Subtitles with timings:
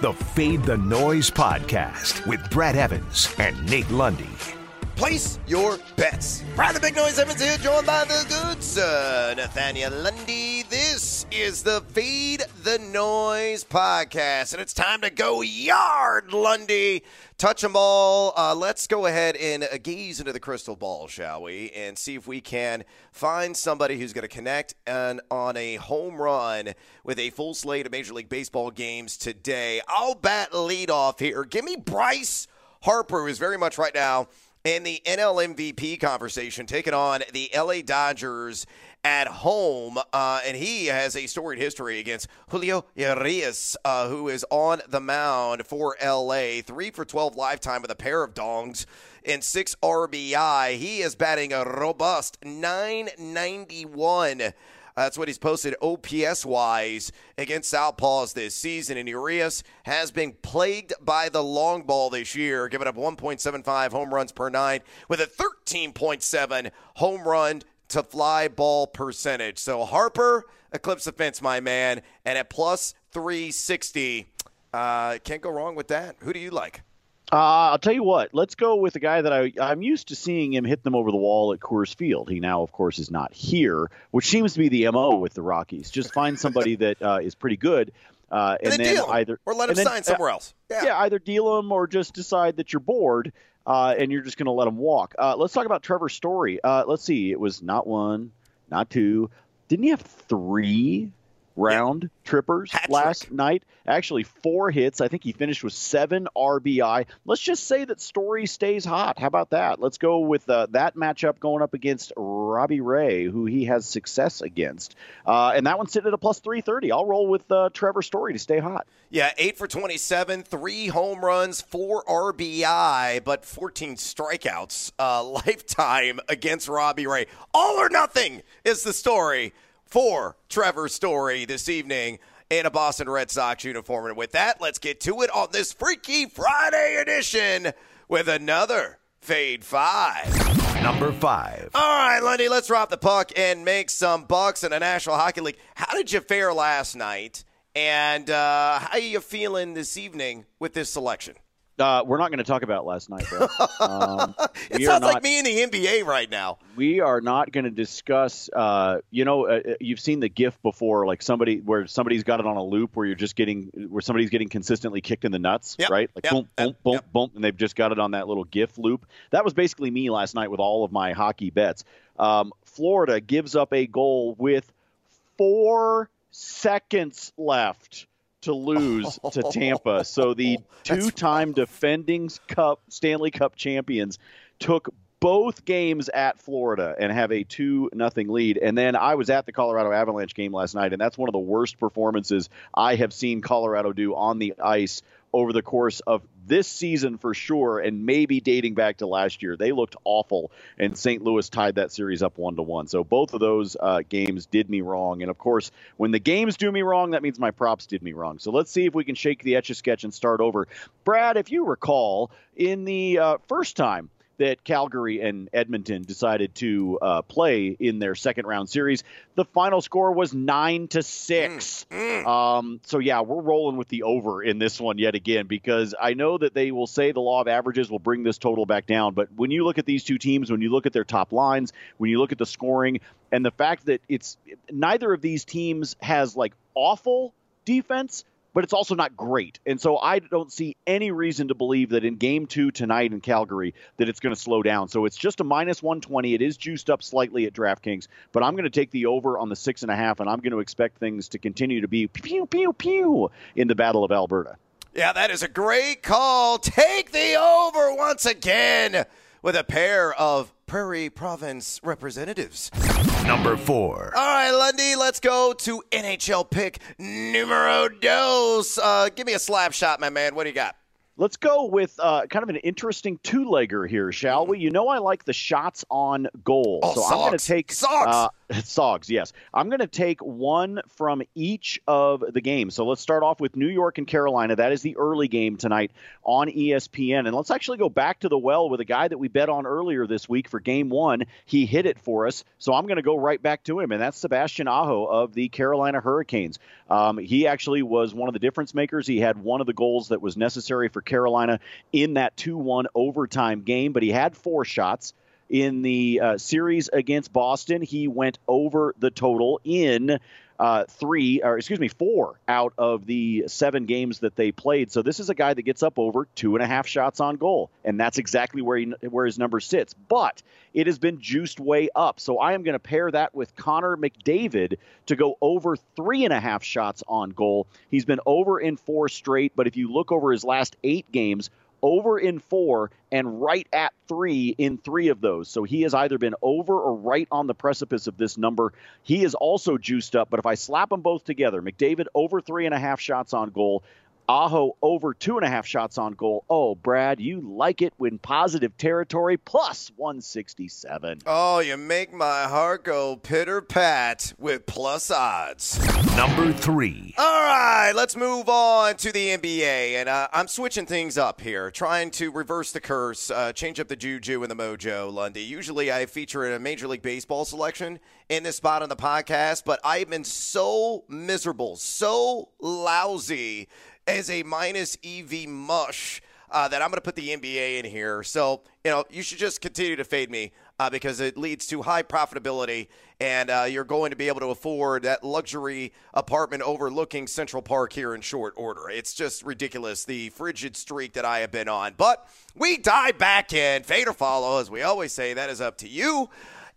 [0.00, 4.49] the Fade the Noise podcast with Brad Evans and Nate Lundy.
[5.00, 6.44] Place your bets.
[6.54, 10.62] Brad the Big Noise Evans here, joined by the good sir, Nathaniel Lundy.
[10.64, 17.02] This is the Fade the Noise podcast, and it's time to go yard, Lundy.
[17.38, 18.34] Touch 'em all.
[18.36, 22.14] Uh, let's go ahead and uh, gaze into the crystal ball, shall we, and see
[22.14, 27.18] if we can find somebody who's going to connect and on a home run with
[27.18, 29.80] a full slate of Major League Baseball games today.
[29.88, 31.44] I'll bat lead off here.
[31.44, 32.46] Give me Bryce
[32.82, 34.28] Harper, who's very much right now
[34.64, 38.66] in the NL MVP conversation, taking on the LA Dodgers
[39.02, 39.98] at home.
[40.12, 45.00] Uh, and he has a storied history against Julio Urias, uh, who is on the
[45.00, 46.60] mound for LA.
[46.62, 48.86] Three for 12 lifetime with a pair of dongs
[49.24, 50.76] and six RBI.
[50.76, 54.52] He is batting a robust 991.
[55.00, 58.98] That's what he's posted OPS wise against Southpaws this season.
[58.98, 64.12] And Urias has been plagued by the long ball this year, giving up 1.75 home
[64.12, 69.58] runs per nine with a 13.7 home run to fly ball percentage.
[69.58, 74.26] So Harper, eclipse the fence, my man, and at plus 360.
[74.74, 76.16] Uh, can't go wrong with that.
[76.20, 76.82] Who do you like?
[77.32, 78.30] Uh, I'll tell you what.
[78.32, 81.10] Let's go with a guy that I, I'm used to seeing him hit them over
[81.10, 82.28] the wall at Coors Field.
[82.28, 85.42] He now, of course, is not here, which seems to be the mo with the
[85.42, 85.90] Rockies.
[85.90, 87.92] Just find somebody that uh, is pretty good,
[88.32, 90.54] uh, and, and then, then either or let him then, sign somewhere else.
[90.70, 90.86] Yeah.
[90.86, 93.32] yeah, either deal him or just decide that you're bored
[93.66, 95.14] uh, and you're just going to let him walk.
[95.18, 96.58] Uh, let's talk about Trevor Story.
[96.62, 97.30] Uh, let's see.
[97.30, 98.32] It was not one,
[98.70, 99.30] not two.
[99.68, 101.12] Didn't he have three
[101.60, 103.62] round trippers Hat last night.
[103.86, 105.00] Actually, four hits.
[105.00, 107.06] I think he finished with seven RBI.
[107.24, 109.18] Let's just say that Story stays hot.
[109.18, 109.80] How about that?
[109.80, 114.40] Let's go with uh, that matchup going up against Robbie Ray, who he has success
[114.40, 114.96] against.
[115.26, 116.92] Uh, and that one's sitting at a plus 330.
[116.92, 118.86] I'll roll with uh, Trevor Story to stay hot.
[119.10, 126.68] Yeah, eight for 27, three home runs, four RBI, but 14 strikeouts uh, lifetime against
[126.68, 127.26] Robbie Ray.
[127.52, 129.52] All or nothing is the story
[129.90, 134.06] for Trevor Story this evening in a Boston Red Sox uniform.
[134.06, 137.72] And with that, let's get to it on this Freaky Friday edition
[138.08, 140.32] with another Fade Five.
[140.82, 141.70] Number five.
[141.74, 145.42] All right, Lundy, let's drop the puck and make some bucks in the National Hockey
[145.42, 145.58] League.
[145.74, 147.44] How did you fare last night?
[147.74, 151.34] And uh, how are you feeling this evening with this selection?
[151.80, 153.48] Uh, we're not going to talk about last night, though.
[153.80, 154.34] Um,
[154.70, 156.58] It sounds like me in the NBA right now.
[156.76, 161.06] we are not going to discuss uh, you know uh, you've seen the gif before
[161.06, 164.30] like somebody where somebody's got it on a loop where you're just getting where somebody's
[164.30, 166.10] getting consistently kicked in the nuts Yep, right?
[166.14, 167.12] Like yep, boom boom boom yep.
[167.12, 169.06] boom and they've just got it on that little gif loop.
[169.30, 171.84] That was basically me last night with all of my hockey bets.
[172.18, 174.70] Um, florida gives up a goal with
[175.38, 178.06] four seconds left
[178.42, 180.04] to lose to Tampa.
[180.04, 184.18] So the two-time defending Cup Stanley Cup champions
[184.58, 188.56] took both games at Florida and have a two nothing lead.
[188.56, 191.34] And then I was at the Colorado Avalanche game last night, and that's one of
[191.34, 195.02] the worst performances I have seen Colorado do on the ice
[195.32, 199.56] over the course of this season for sure, and maybe dating back to last year.
[199.56, 201.22] They looked awful, and St.
[201.22, 202.88] Louis tied that series up one to one.
[202.88, 205.22] So both of those uh, games did me wrong.
[205.22, 208.12] And of course, when the games do me wrong, that means my props did me
[208.12, 208.40] wrong.
[208.40, 210.66] So let's see if we can shake the etch a sketch and start over.
[211.04, 214.10] Brad, if you recall, in the uh, first time
[214.40, 219.04] that Calgary and Edmonton decided to uh, play in their second round series.
[219.34, 221.84] The final score was nine to six.
[222.26, 226.14] Um, so yeah, we're rolling with the over in this one yet again because I
[226.14, 229.12] know that they will say the law of averages will bring this total back down.
[229.12, 231.74] But when you look at these two teams, when you look at their top lines,
[231.98, 233.00] when you look at the scoring,
[233.30, 234.38] and the fact that it's
[234.70, 237.34] neither of these teams has like awful
[237.66, 239.58] defense, but it's also not great.
[239.66, 243.20] And so I don't see any reason to believe that in game two tonight in
[243.20, 244.88] Calgary that it's going to slow down.
[244.88, 246.34] So it's just a minus 120.
[246.34, 249.48] It is juiced up slightly at DraftKings, but I'm going to take the over on
[249.48, 252.06] the six and a half, and I'm going to expect things to continue to be
[252.06, 254.56] pew pew pew in the Battle of Alberta.
[254.94, 256.58] Yeah, that is a great call.
[256.58, 259.04] Take the over once again
[259.42, 262.70] with a pair of Prairie Province representatives.
[263.26, 264.12] Number four.
[264.16, 268.76] All right, Lundy, let's go to NHL pick numero dos.
[268.78, 270.34] Uh, give me a slap shot, my man.
[270.34, 270.76] What do you got?
[271.16, 274.58] Let's go with uh, kind of an interesting two-legger here, shall we?
[274.58, 277.70] You know, I like the shots on goal, Oh, so I'm going to take.
[277.72, 278.14] Socks.
[278.16, 278.28] Uh,
[278.64, 279.32] Sogs, yes.
[279.54, 282.74] I'm going to take one from each of the games.
[282.74, 284.56] So let's start off with New York and Carolina.
[284.56, 285.92] That is the early game tonight
[286.24, 287.26] on ESPN.
[287.26, 289.66] And let's actually go back to the well with a guy that we bet on
[289.66, 291.26] earlier this week for game one.
[291.46, 292.44] He hit it for us.
[292.58, 295.48] So I'm going to go right back to him, and that's Sebastian Aho of the
[295.48, 296.58] Carolina Hurricanes.
[296.88, 299.06] Um, he actually was one of the difference makers.
[299.06, 301.60] He had one of the goals that was necessary for Carolina
[301.92, 305.14] in that 2 1 overtime game, but he had four shots
[305.50, 307.82] in the uh, series against Boston.
[307.82, 310.18] He went over the total in
[310.60, 314.92] uh, three, or excuse me, four out of the seven games that they played.
[314.92, 317.36] So this is a guy that gets up over two and a half shots on
[317.36, 319.94] goal, and that's exactly where he where his number sits.
[319.94, 320.42] But
[320.74, 322.20] it has been juiced way up.
[322.20, 324.76] So I am going to pair that with Connor McDavid
[325.06, 327.66] to go over three and a half shots on goal.
[327.90, 331.48] He's been over in four straight, but if you look over his last eight games,
[331.82, 335.48] over in four and right at three in three of those.
[335.48, 338.72] So he has either been over or right on the precipice of this number.
[339.02, 342.66] He is also juiced up, but if I slap them both together, McDavid over three
[342.66, 343.82] and a half shots on goal,
[344.30, 346.44] Aho over two and a half shots on goal.
[346.48, 351.22] Oh, Brad, you like it when positive territory plus 167.
[351.26, 355.84] Oh, you make my heart go pitter pat with plus odds.
[356.16, 357.12] Number three.
[357.18, 359.94] All right, let's move on to the NBA.
[359.94, 363.88] And uh, I'm switching things up here, trying to reverse the curse, uh, change up
[363.88, 365.42] the juju and the mojo, Lundy.
[365.42, 367.98] Usually I feature in a Major League Baseball selection
[368.28, 373.66] in this spot on the podcast, but I've been so miserable, so lousy
[374.18, 376.20] as a minus EV mush
[376.50, 378.22] uh, that I'm going to put the NBA in here.
[378.22, 381.82] So, you know, you should just continue to fade me uh, because it leads to
[381.82, 382.88] high profitability
[383.20, 387.92] and uh, you're going to be able to afford that luxury apartment overlooking Central Park
[387.92, 388.88] here in short order.
[388.88, 391.94] It's just ridiculous, the frigid streak that I have been on.
[391.96, 393.82] But we dive back in.
[393.82, 396.30] Fade or follow, as we always say, that is up to you.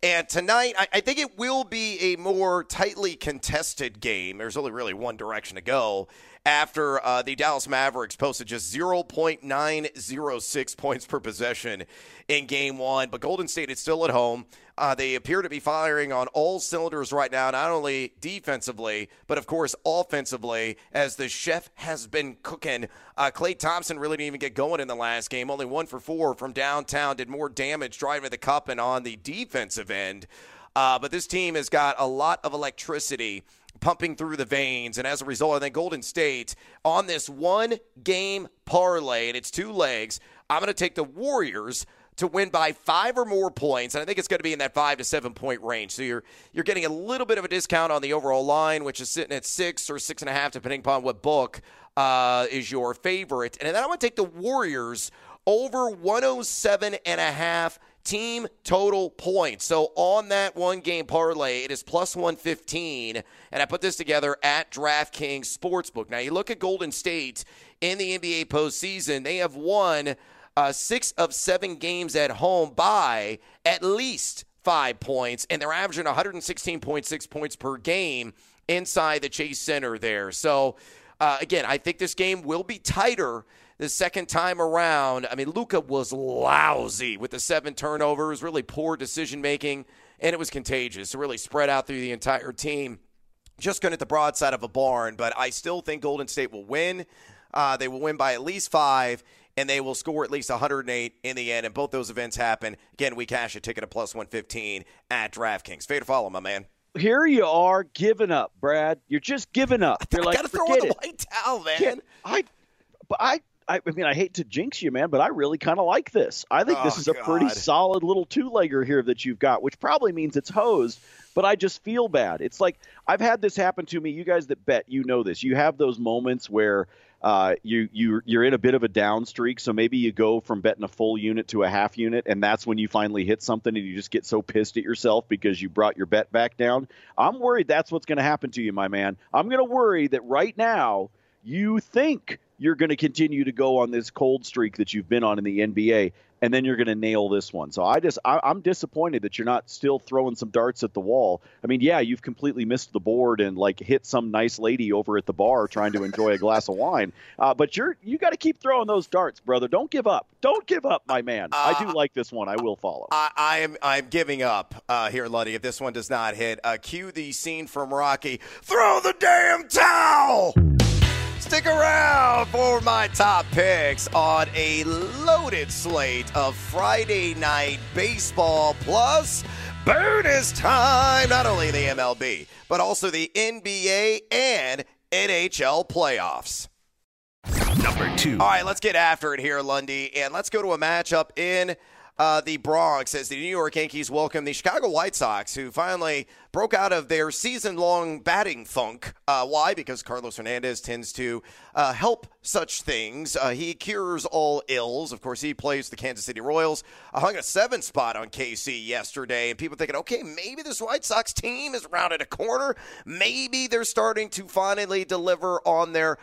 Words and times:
And 0.03 0.27
tonight, 0.27 0.75
I, 0.77 0.88
I, 0.95 1.00
think 1.00 1.18
it 1.18 1.38
will 1.38 1.63
be 1.63 2.13
a 2.13 2.18
more 2.18 2.65
tightly 2.65 3.15
contested 3.15 4.01
game. 4.01 4.38
There's 4.38 4.57
only 4.57 4.71
really 4.71 4.94
one 4.94 5.15
direction 5.15 5.56
to 5.56 5.62
go 5.62 6.09
after 6.45 7.04
uh, 7.06 7.22
the 7.22 7.36
Dallas 7.36 7.69
Mavericks 7.69 8.16
posted 8.16 8.48
just 8.48 8.74
0.906 8.74 10.78
points 10.78 11.06
per 11.06 11.19
possession 11.19 11.84
in 12.28 12.48
game 12.48 12.78
one. 12.78 13.10
But 13.10 13.22
Golden 13.22 13.48
State 13.48 13.69
is 13.69 13.80
still 13.80 14.04
at 14.04 14.12
home. 14.12 14.45
Uh, 14.78 14.95
they 14.95 15.16
appear 15.16 15.42
to 15.42 15.50
be 15.50 15.60
firing 15.60 16.12
on 16.12 16.28
all 16.30 16.60
cylinders 16.60 17.13
right 17.13 17.31
now, 17.31 17.51
not 17.51 17.69
only 17.69 18.13
defensively, 18.19 19.10
but 19.28 19.38
of 19.38 19.45
course 19.45 19.75
offensively, 19.86 20.78
as 20.92 21.16
the 21.16 21.30
chef 21.30 21.69
has 21.75 22.07
been 22.07 22.38
cooking. 22.42 22.88
Uh, 23.16 23.30
Klay 23.31 23.57
Thompson 23.57 24.00
really 24.00 24.18
didn't 24.18 24.28
even 24.28 24.39
get 24.39 24.56
going 24.56 24.81
in 24.81 24.88
the 24.88 24.96
last 24.96 25.30
game, 25.30 25.51
only 25.51 25.66
one 25.66 25.86
for 25.86 26.00
four 26.00 26.34
from 26.34 26.54
downtown, 26.54 27.16
did 27.16 27.30
more 27.30 27.50
damage 27.50 28.00
driving 28.00 28.31
the 28.31 28.38
cup 28.38 28.68
and 28.68 28.80
on 28.80 29.04
the 29.04 29.16
defensive 29.18 29.92
end. 29.92 30.25
Uh, 30.75 30.98
but 30.98 31.12
this 31.12 31.28
team 31.28 31.54
has 31.54 31.69
got 31.69 31.96
a 32.00 32.07
lot 32.07 32.39
of 32.44 32.54
electricity 32.54 33.44
pumping 33.80 34.16
through 34.16 34.38
the 34.38 34.46
veins. 34.46 34.98
And 34.98 35.06
as 35.06 35.22
a 35.22 35.25
result, 35.25 35.56
I 35.56 35.60
think 35.60 35.75
Golden 35.75 36.02
State 36.02 36.56
on 36.86 37.08
this 37.08 37.30
one 37.30 37.75
game 38.04 38.48
parlay, 38.66 39.28
and 39.28 39.38
it's 39.38 39.52
two 39.52 39.72
legs, 39.72 40.20
I'm 40.50 40.60
going 40.60 40.68
to 40.68 40.74
take 40.74 40.96
the 40.96 41.04
Warriors 41.04 41.86
to 42.18 42.28
win 42.28 42.50
by 42.50 42.74
five 42.74 43.18
or 43.18 43.25
more 43.25 43.50
points, 43.50 43.96
and 43.96 44.02
I 44.02 44.06
think 44.06 44.20
it's 44.20 44.28
going 44.28 44.40
to 44.40 44.44
be 44.44 44.54
in 44.54 44.60
that 44.60 44.74
five 44.74 45.00
to 45.00 45.04
seven 45.04 45.34
point 45.34 45.62
range. 45.64 45.92
So 45.92 46.04
you're 46.04 46.24
you're 46.52 46.64
getting 46.64 46.86
a 46.86 46.90
little 46.90 47.25
bit 47.25 47.38
of 47.38 47.46
a 47.46 47.48
discount 47.48 47.92
on 47.92 48.02
the 48.02 48.14
overall 48.14 48.46
line, 48.46 48.84
which 48.84 49.02
is 49.02 49.10
sitting 49.10 49.36
at 49.36 49.46
six 49.46 49.90
or 49.90 50.00
six 50.00 50.22
and 50.22 50.30
a 50.30 50.34
half, 50.34 50.52
depending 50.52 50.81
upon 50.81 51.04
what 51.04 51.22
book 51.22 51.62
uh, 51.98 52.46
is 52.52 52.72
your 52.72 52.94
favorite. 52.94 53.58
And 53.60 53.68
then 53.68 53.75
I'm 53.84 53.90
going 53.90 53.98
to 53.98 54.06
take 54.06 54.16
the 54.16 54.24
Warriors 54.24 55.12
over 55.46 55.90
107 55.90 56.96
and 57.06 57.20
a 57.20 57.31
half 57.31 57.80
team 58.03 58.47
total 58.63 59.09
points. 59.09 59.65
So 59.65 59.91
on 59.95 60.29
that 60.29 60.55
one 60.55 60.79
game 60.79 61.05
parlay, 61.05 61.63
it 61.63 61.71
is 61.71 61.83
plus 61.83 62.15
115. 62.15 63.21
And 63.51 63.61
I 63.61 63.65
put 63.65 63.81
this 63.81 63.95
together 63.95 64.38
at 64.44 64.71
DraftKings 64.71 65.57
Sportsbook. 65.57 66.09
Now, 66.09 66.19
you 66.19 66.31
look 66.31 66.51
at 66.51 66.59
Golden 66.59 66.91
State 66.91 67.45
in 67.81 67.97
the 67.97 68.17
NBA 68.17 68.45
postseason, 68.45 69.23
they 69.23 69.38
have 69.38 69.55
won 69.55 70.15
uh, 70.55 70.71
six 70.71 71.11
of 71.13 71.33
seven 71.33 71.75
games 71.75 72.15
at 72.15 72.31
home 72.31 72.71
by 72.75 73.39
at 73.65 73.83
least 73.83 74.45
five 74.63 75.00
points, 75.00 75.45
and 75.50 75.61
they're 75.61 75.73
averaging 75.73 76.05
116.6 76.05 77.29
points 77.29 77.55
per 77.55 77.77
game 77.77 78.33
inside 78.67 79.21
the 79.21 79.29
Chase 79.29 79.59
Center 79.59 79.97
there. 79.97 80.31
So, 80.31 80.77
uh, 81.19 81.38
again, 81.41 81.65
I 81.67 81.77
think 81.77 81.97
this 81.97 82.13
game 82.13 82.44
will 82.44 82.63
be 82.63 82.79
tighter 82.79 83.45
the 83.83 83.89
second 83.89 84.30
time 84.30 84.62
around. 84.62 85.27
I 85.30 85.35
mean, 85.35 85.50
Luka 85.50 85.81
was 85.81 86.13
lousy 86.13 87.18
with 87.18 87.31
the 87.31 87.39
seven 87.39 87.74
turnovers, 87.74 88.41
really 88.41 88.63
poor 88.63 88.95
decision 88.95 89.41
making, 89.41 89.83
and 90.21 90.33
it 90.33 90.39
was 90.39 90.50
contagious. 90.50 91.13
It 91.13 91.18
really 91.18 91.38
spread 91.38 91.69
out 91.69 91.85
through 91.85 92.00
the 92.00 92.13
entire 92.13 92.53
team. 92.53 93.00
Just 93.59 93.81
going 93.81 93.91
at 93.91 94.00
the 94.00 94.06
broadside 94.06 94.53
of 94.53 94.63
a 94.63 94.69
barn, 94.69 95.15
but 95.18 95.33
I 95.38 95.50
still 95.50 95.81
think 95.81 96.01
Golden 96.01 96.30
State 96.30 96.53
will 96.53 96.63
win. 96.63 97.06
Uh, 97.53 97.75
they 97.75 97.89
will 97.89 98.00
win 98.00 98.15
by 98.15 98.31
at 98.31 98.41
least 98.41 98.71
five, 98.71 99.21
and 99.57 99.69
they 99.69 99.81
will 99.81 99.95
score 99.95 100.24
at 100.24 100.31
least 100.31 100.50
108 100.50 101.15
in 101.21 101.36
the 101.36 101.51
end. 101.51 101.65
And 101.65 101.75
both 101.75 101.91
those 101.91 102.09
events 102.09 102.38
happen. 102.38 102.77
Again, 102.94 103.18
we 103.18 103.25
cash 103.25 103.53
a 103.57 103.59
ticket 103.59 103.83
at 103.83 103.89
plus 103.89 104.15
115 104.15 104.86
at 105.12 105.34
DraftKings. 105.34 105.86
Fade 105.86 106.00
to 106.00 106.05
follow, 106.05 106.29
my 106.29 106.39
man 106.39 106.67
here 106.96 107.25
you 107.25 107.43
are 107.43 107.86
giving 107.86 108.29
up, 108.29 108.51
Brad. 108.62 109.00
You're 109.08 109.19
just 109.19 109.51
giving 109.51 109.81
up. 109.81 110.05
You're 110.12 110.22
I 110.22 110.25
like, 110.25 110.38
gotta 110.38 110.48
throw 110.48 110.67
in 110.67 110.79
the 110.79 110.86
it. 110.86 110.98
white 111.01 111.25
towel, 111.27 111.63
man. 111.63 112.01
I, 112.24 112.43
but 113.10 113.17
I 113.19 113.41
I, 113.67 113.79
I 113.86 113.91
mean, 113.91 114.05
I 114.05 114.13
hate 114.13 114.36
to 114.36 114.43
jinx 114.43 114.82
you, 114.82 114.91
man, 114.91 115.10
but 115.10 115.22
I 115.22 115.27
really 115.27 115.58
kind 115.58 115.79
of 115.79 115.86
like 115.86 116.12
this. 116.12 116.46
I 116.50 116.63
think 116.63 116.79
oh, 116.79 116.84
this 116.84 116.98
is 116.98 117.08
a 117.08 117.13
God. 117.13 117.24
pretty 117.24 117.50
solid 117.50 118.03
little 118.03 118.25
two 118.25 118.50
legger 118.50 118.86
here 118.86 119.01
that 119.01 119.25
you've 119.25 119.39
got, 119.39 119.63
which 119.63 119.79
probably 119.79 120.12
means 120.12 120.38
it's 120.38 120.50
hosed, 120.50 121.00
but 121.34 121.46
I 121.46 121.55
just 121.55 121.84
feel 121.84 122.08
bad. 122.08 122.41
It's 122.41 122.60
like 122.60 122.77
I've 123.08 123.22
had 123.22 123.41
this 123.41 123.55
happen 123.55 123.86
to 123.88 124.00
me. 124.00 124.12
You 124.12 124.24
guys 124.24 124.48
that 124.48 124.65
bet, 124.65 124.86
you 124.88 125.03
know 125.03 125.24
this. 125.24 125.43
You 125.43 125.55
have 125.55 125.77
those 125.77 126.00
moments 126.00 126.50
where 126.50 126.88
uh, 127.22 127.55
you 127.63 127.88
you 127.93 128.22
you're 128.25 128.43
in 128.43 128.53
a 128.53 128.58
bit 128.58 128.74
of 128.74 128.84
a 128.84 128.89
down 128.89 129.25
streak, 129.25 129.60
so 129.60 129.72
maybe 129.72 129.98
you 129.98 130.12
go 130.12 130.41
from 130.41 130.60
betting 130.60 130.84
a 130.84 130.89
full 130.89 131.17
unit 131.17 131.48
to 131.50 131.63
a 131.63 131.70
half 131.70 131.98
unit, 131.98 132.25
and 132.27 132.43
that's 132.43 132.67
when 132.67 132.77
you 132.77 132.89
finally 132.89 133.24
hit 133.24 133.41
something, 133.41 133.75
and 133.75 133.86
you 133.86 133.96
just 133.96 134.12
get 134.12 134.25
so 134.25 134.41
pissed 134.41 134.75
at 134.75 134.84
yourself 134.84 135.27
because 135.29 135.62
you 135.62 135.70
brought 135.70 135.96
your 135.96 136.05
bet 136.05 136.32
back 136.34 136.58
down. 136.58 136.88
I'm 137.17 137.39
worried 137.39 137.67
that's 137.70 137.91
what's 137.91 138.05
going 138.05 138.17
to 138.17 138.24
happen 138.24 138.51
to 138.51 138.62
you, 138.62 138.74
my 138.74 138.89
man. 138.89 139.15
I'm 139.34 139.48
going 139.48 139.65
to 139.65 139.74
worry 139.74 140.08
that 140.08 140.24
right 140.25 140.58
now 140.58 141.12
you 141.43 141.79
think 141.79 142.39
you're 142.57 142.75
going 142.75 142.89
to 142.89 142.95
continue 142.95 143.43
to 143.43 143.51
go 143.51 143.79
on 143.79 143.91
this 143.91 144.10
cold 144.10 144.45
streak 144.45 144.77
that 144.77 144.93
you've 144.93 145.10
been 145.10 145.24
on 145.24 145.38
in 145.38 145.43
the 145.43 145.60
NBA, 145.60 146.13
and 146.43 146.53
then 146.53 146.65
you're 146.65 146.75
going 146.75 146.88
to 146.88 146.95
nail 146.95 147.29
this 147.29 147.53
one. 147.53 147.72
So 147.72 147.86
I 147.86 148.01
just 148.01 148.19
I, 148.25 148.39
am 148.43 148.60
disappointed 148.60 149.22
that 149.22 149.38
you're 149.38 149.45
not 149.45 149.69
still 149.69 149.98
throwing 149.98 150.36
some 150.36 150.50
darts 150.50 150.83
at 150.83 150.93
the 150.93 151.00
wall. 151.00 151.41
I 151.63 151.67
mean, 151.67 151.79
yeah, 151.79 152.01
you've 152.01 152.22
completely 152.22 152.65
missed 152.65 152.91
the 152.91 153.00
board 153.00 153.39
and 153.39 153.57
like 153.57 153.79
hit 153.79 154.05
some 154.05 154.29
nice 154.29 154.60
lady 154.60 154.91
over 154.91 155.17
at 155.17 155.25
the 155.25 155.31
bar 155.31 155.69
trying 155.69 155.93
to 155.93 156.03
enjoy 156.03 156.31
a 156.31 156.38
glass 156.38 156.67
of 156.67 156.75
wine. 156.75 157.13
Uh, 157.39 157.53
but 157.53 157.77
you're 157.77 157.95
you 158.03 158.17
got 158.17 158.31
to 158.31 158.38
keep 158.38 158.60
throwing 158.60 158.88
those 158.88 159.07
darts, 159.07 159.39
brother. 159.39 159.69
Don't 159.69 159.89
give 159.89 160.05
up. 160.05 160.27
Don't 160.41 160.67
give 160.67 160.86
up, 160.86 161.03
my 161.07 161.22
man. 161.22 161.50
Uh, 161.53 161.75
I 161.77 161.81
do 161.81 161.93
like 161.93 162.13
this 162.13 162.29
one. 162.29 162.50
I 162.50 162.57
will 162.57 162.75
follow. 162.75 163.07
I, 163.12 163.31
I 163.38 163.57
am 163.60 163.77
I'm 163.81 164.07
giving 164.10 164.41
up 164.41 164.83
uh, 164.89 165.10
here, 165.10 165.27
Lundy. 165.27 165.55
If 165.55 165.62
this 165.62 165.79
one 165.79 165.93
does 165.93 166.10
not 166.10 166.36
hit, 166.36 166.60
uh, 166.65 166.77
cue 166.81 167.13
the 167.13 167.31
scene 167.31 167.67
from 167.67 167.93
Rocky. 167.93 168.41
Throw 168.62 169.00
the 169.00 169.15
damn 169.17 169.69
towel. 169.69 170.53
Stick 171.43 171.65
around 171.65 172.47
for 172.47 172.79
my 172.81 173.09
top 173.09 173.45
picks 173.51 174.07
on 174.07 174.47
a 174.55 174.85
loaded 174.85 175.69
slate 175.69 176.33
of 176.38 176.55
Friday 176.55 177.33
night 177.33 177.79
baseball 177.93 178.77
plus 178.79 179.43
bonus 179.85 180.53
time. 180.53 181.27
Not 181.27 181.45
only 181.45 181.69
the 181.69 181.79
MLB, 181.79 182.47
but 182.69 182.79
also 182.79 183.09
the 183.09 183.29
NBA 183.35 184.21
and 184.31 184.85
NHL 185.12 185.88
playoffs. 185.88 186.69
Number 187.83 188.15
two. 188.15 188.39
All 188.39 188.47
right, 188.47 188.65
let's 188.65 188.79
get 188.79 188.95
after 188.95 189.33
it 189.33 189.41
here, 189.41 189.62
Lundy, 189.62 190.15
and 190.15 190.33
let's 190.33 190.50
go 190.50 190.62
to 190.62 190.71
a 190.71 190.77
matchup 190.77 191.38
in 191.38 191.75
uh, 192.17 192.41
the 192.41 192.58
Bronx 192.58 193.15
as 193.15 193.29
the 193.29 193.36
New 193.36 193.48
York 193.48 193.75
Yankees 193.75 194.12
welcome 194.12 194.46
the 194.46 194.53
Chicago 194.53 194.89
White 194.89 195.15
Sox, 195.15 195.55
who 195.55 195.72
finally 195.72 196.27
broke 196.51 196.74
out 196.74 196.93
of 196.93 197.08
their 197.08 197.32
season 197.32 197.75
long 197.75 198.20
batting 198.20 198.65
funk. 198.65 199.13
Uh, 199.27 199.46
why? 199.46 199.74
Because 199.74 200.03
Carlos 200.03 200.38
Hernandez 200.38 200.79
tends 200.79 201.12
to 201.13 201.41
uh, 201.74 201.93
help 201.93 202.27
such 202.43 202.84
things. 202.84 203.36
Uh, 203.36 203.50
he 203.50 203.74
cures 203.74 204.25
all 204.25 204.62
ills. 204.67 205.12
Of 205.12 205.22
course, 205.22 205.41
he 205.41 205.55
plays 205.55 205.89
the 205.89 205.96
Kansas 205.96 206.25
City 206.25 206.41
Royals. 206.41 206.84
I 207.13 207.20
hung 207.20 207.36
a 207.36 207.43
seven 207.43 207.82
spot 207.82 208.15
on 208.15 208.29
KC 208.29 208.86
yesterday, 208.86 209.50
and 209.50 209.58
people 209.58 209.77
thinking, 209.77 209.96
okay, 209.96 210.22
maybe 210.22 210.62
this 210.62 210.82
White 210.82 211.05
Sox 211.05 211.34
team 211.34 211.74
is 211.74 211.88
rounded 211.91 212.22
a 212.22 212.25
corner. 212.25 212.75
Maybe 213.05 213.65
they're 213.65 213.84
starting 213.84 214.29
to 214.29 214.48
finally 214.48 215.03
deliver 215.03 215.60
on 215.67 215.93
their 215.93 216.20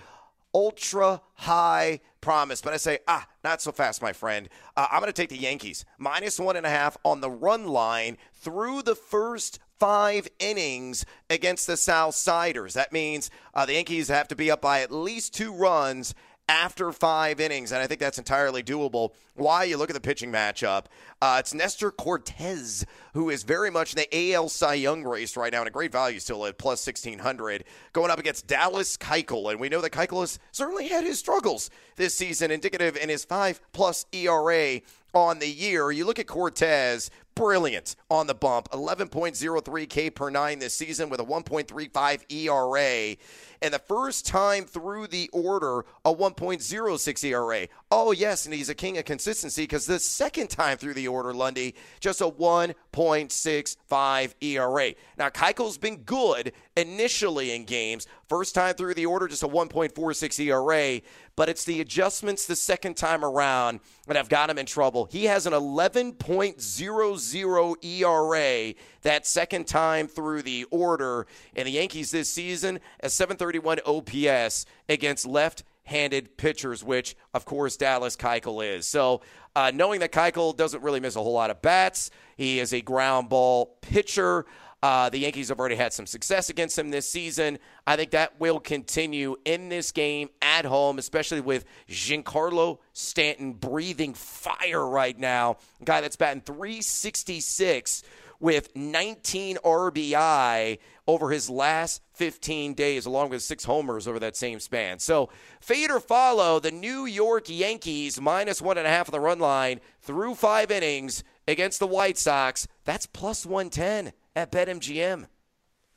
ultra 0.54 1.21
high 1.35 2.00
promise. 2.21 2.61
But 2.61 2.73
I 2.73 2.76
say, 2.76 2.99
ah, 3.09 3.26
not 3.42 3.62
so 3.62 3.73
fast, 3.73 4.02
my 4.02 4.12
friend. 4.12 4.49
Uh, 4.76 4.87
I'm 4.90 5.00
going 5.00 5.12
to 5.12 5.23
take 5.23 5.28
the 5.30 5.37
Yankees 5.37 5.85
minus 5.99 6.38
one 6.38 6.57
and 6.57 6.66
a 6.66 6.71
half 6.71 6.97
on 7.04 7.21
the 7.21 7.30
run 7.30 7.66
line 7.66 8.19
through 8.35 8.83
the 8.83 8.95
first 8.95 9.59
five 9.78 10.28
innings 10.38 11.07
against 11.30 11.66
the 11.66 11.76
South 11.76 12.14
Siders. 12.14 12.75
That 12.75 12.92
means 12.92 13.30
uh, 13.54 13.64
the 13.64 13.75
Yankees 13.75 14.09
have 14.09 14.28
to 14.28 14.37
be 14.37 14.50
up 14.50 14.61
by 14.61 14.80
at 14.80 14.92
least 14.92 15.35
two 15.35 15.52
runs 15.52 16.14
after 16.50 16.90
five 16.90 17.38
innings, 17.38 17.71
and 17.71 17.80
I 17.80 17.87
think 17.87 18.00
that's 18.00 18.19
entirely 18.19 18.64
doable. 18.64 19.11
Why? 19.37 19.62
You 19.62 19.76
look 19.76 19.88
at 19.88 19.95
the 19.95 20.00
pitching 20.00 20.33
matchup. 20.33 20.87
Uh, 21.23 21.37
it's 21.38 21.54
Nestor 21.54 21.92
Cortes, 21.92 22.85
who 23.14 23.30
is 23.30 23.45
very 23.45 23.71
much 23.71 23.95
in 23.95 24.02
the 24.02 24.35
AL 24.35 24.49
Cy 24.49 24.75
Young 24.75 25.04
race 25.04 25.37
right 25.37 25.52
now, 25.52 25.61
and 25.61 25.69
a 25.69 25.71
great 25.71 25.92
value 25.92 26.19
still 26.19 26.45
at 26.45 26.59
plus 26.59 26.85
1600, 26.85 27.62
going 27.92 28.11
up 28.11 28.19
against 28.19 28.49
Dallas 28.49 28.97
Keuchel. 28.97 29.52
And 29.52 29.61
we 29.61 29.69
know 29.69 29.80
that 29.80 29.92
Keuchel 29.92 30.23
has 30.23 30.40
certainly 30.50 30.88
had 30.88 31.04
his 31.04 31.21
struggles 31.21 31.71
this 31.95 32.16
season, 32.16 32.50
indicative 32.50 32.97
in 32.97 33.09
his 33.09 33.25
five 33.25 33.61
plus 33.73 34.04
ERA 34.12 34.80
on 35.14 35.38
the 35.38 35.49
year. 35.49 35.92
You 35.92 36.04
look 36.04 36.19
at 36.19 36.26
Cortes, 36.26 37.11
brilliant 37.40 37.97
on 38.11 38.26
the 38.26 38.35
bump, 38.35 38.68
11.03 38.70 39.88
K 39.88 40.11
per 40.11 40.28
nine 40.28 40.59
this 40.59 40.75
season 40.75 41.09
with 41.09 41.20
a 41.20 41.25
1.35 41.25 42.30
ERA. 42.30 43.16
And 43.62 43.73
the 43.73 43.78
first 43.78 44.26
time 44.26 44.66
through 44.66 45.06
the 45.06 45.30
order, 45.32 45.87
a 46.04 46.14
1.06 46.14 47.25
ERA. 47.25 47.66
Oh, 47.92 48.12
yes, 48.12 48.44
and 48.44 48.54
he's 48.54 48.68
a 48.68 48.75
king 48.75 48.99
of 48.99 49.04
consistency 49.04 49.64
because 49.64 49.85
the 49.85 49.99
second 49.99 50.49
time 50.49 50.78
through 50.78 50.94
the 50.94 51.09
order, 51.09 51.35
Lundy, 51.35 51.75
just 51.99 52.20
a 52.20 52.30
1.65 52.30 54.35
ERA. 54.40 54.94
Now, 55.18 55.28
Keuchel's 55.28 55.76
been 55.76 56.04
good 56.04 56.52
initially 56.76 57.52
in 57.52 57.64
games. 57.64 58.06
First 58.28 58.54
time 58.54 58.75
through 58.75 58.94
the 58.94 59.06
order, 59.06 59.26
just 59.26 59.42
a 59.42 59.49
1.46 59.49 60.38
ERA, 60.38 61.00
but 61.35 61.49
it's 61.49 61.64
the 61.64 61.80
adjustments 61.80 62.47
the 62.47 62.54
second 62.54 62.97
time 62.97 63.25
around 63.25 63.80
that 64.06 64.16
have 64.16 64.28
got 64.28 64.50
him 64.50 64.59
in 64.59 64.66
trouble. 64.66 65.09
He 65.11 65.25
has 65.25 65.47
an 65.47 65.52
11.00 65.52 67.85
ERA 67.85 68.75
that 69.02 69.26
second 69.26 69.66
time 69.66 70.06
through 70.06 70.42
the 70.42 70.64
order, 70.70 71.26
and 71.56 71.66
the 71.66 71.73
Yankees 71.73 72.12
this 72.12 72.32
season 72.32 72.78
a 73.00 73.11
731 73.11 73.80
OPS 73.85 74.64
against 74.88 75.26
left 75.26 75.64
handed 75.84 76.37
pitchers, 76.37 76.84
which, 76.84 77.16
of 77.34 77.44
course, 77.44 77.76
Dallas 77.76 78.16
Keuchel 78.16 78.64
is. 78.76 78.87
So, 78.87 79.22
uh, 79.56 79.72
knowing 79.75 80.00
that 80.00 80.12
Keuchel 80.12 80.56
doesn't 80.56 80.82
really 80.82 81.00
miss 81.00 81.16
a 81.16 81.22
whole 81.22 81.32
lot 81.32 81.50
of 81.50 81.60
bats, 81.62 82.10
he 82.37 82.60
is 82.60 82.72
a 82.72 82.80
ground 82.80 83.28
ball 83.28 83.76
pitcher. 83.80 84.46
Uh, 84.82 85.10
the 85.10 85.18
Yankees 85.18 85.50
have 85.50 85.58
already 85.58 85.76
had 85.76 85.92
some 85.92 86.06
success 86.06 86.49
against 86.49 86.78
him 86.78 86.90
this 86.90 87.06
season. 87.08 87.58
I 87.87 87.96
think 87.96 88.12
that 88.12 88.40
will 88.40 88.58
continue 88.58 89.37
in 89.44 89.68
this 89.68 89.92
game 89.92 90.30
at 90.40 90.64
home, 90.64 90.99
especially 90.99 91.42
with 91.42 91.66
Giancarlo 91.88 92.78
Stanton 92.94 93.52
breathing 93.52 94.14
fire 94.14 94.87
right 94.87 95.18
now. 95.18 95.58
A 95.82 95.84
guy 95.84 96.00
that's 96.00 96.16
batting 96.16 96.40
366 96.42 98.02
with 98.40 98.75
19 98.75 99.59
RBI 99.59 100.78
over 101.06 101.30
his 101.30 101.50
last 101.50 102.02
15 102.14 102.75
days, 102.75 103.06
along 103.06 103.30
with 103.30 103.42
six 103.42 103.64
homers 103.64 104.09
over 104.09 104.18
that 104.18 104.37
same 104.37 104.59
span. 104.59 104.99
So, 104.99 105.28
fade 105.61 105.90
or 105.90 106.00
follow 106.00 106.59
the 106.59 106.70
New 106.70 107.04
York 107.04 107.44
Yankees 107.49 108.20
minus 108.20 108.62
one 108.62 108.78
and 108.78 108.87
a 108.87 108.90
half 108.90 109.09
of 109.09 109.12
the 109.12 109.20
run 109.20 109.38
line 109.38 109.80
through 110.00 110.35
five 110.35 110.70
innings 110.70 111.23
against 111.47 111.78
the 111.78 111.87
White 111.87 112.18
Sox. 112.18 112.66
That's 112.85 113.06
plus 113.06 113.44
110 113.44 114.12
at 114.35 114.50
BetMGM. 114.50 115.26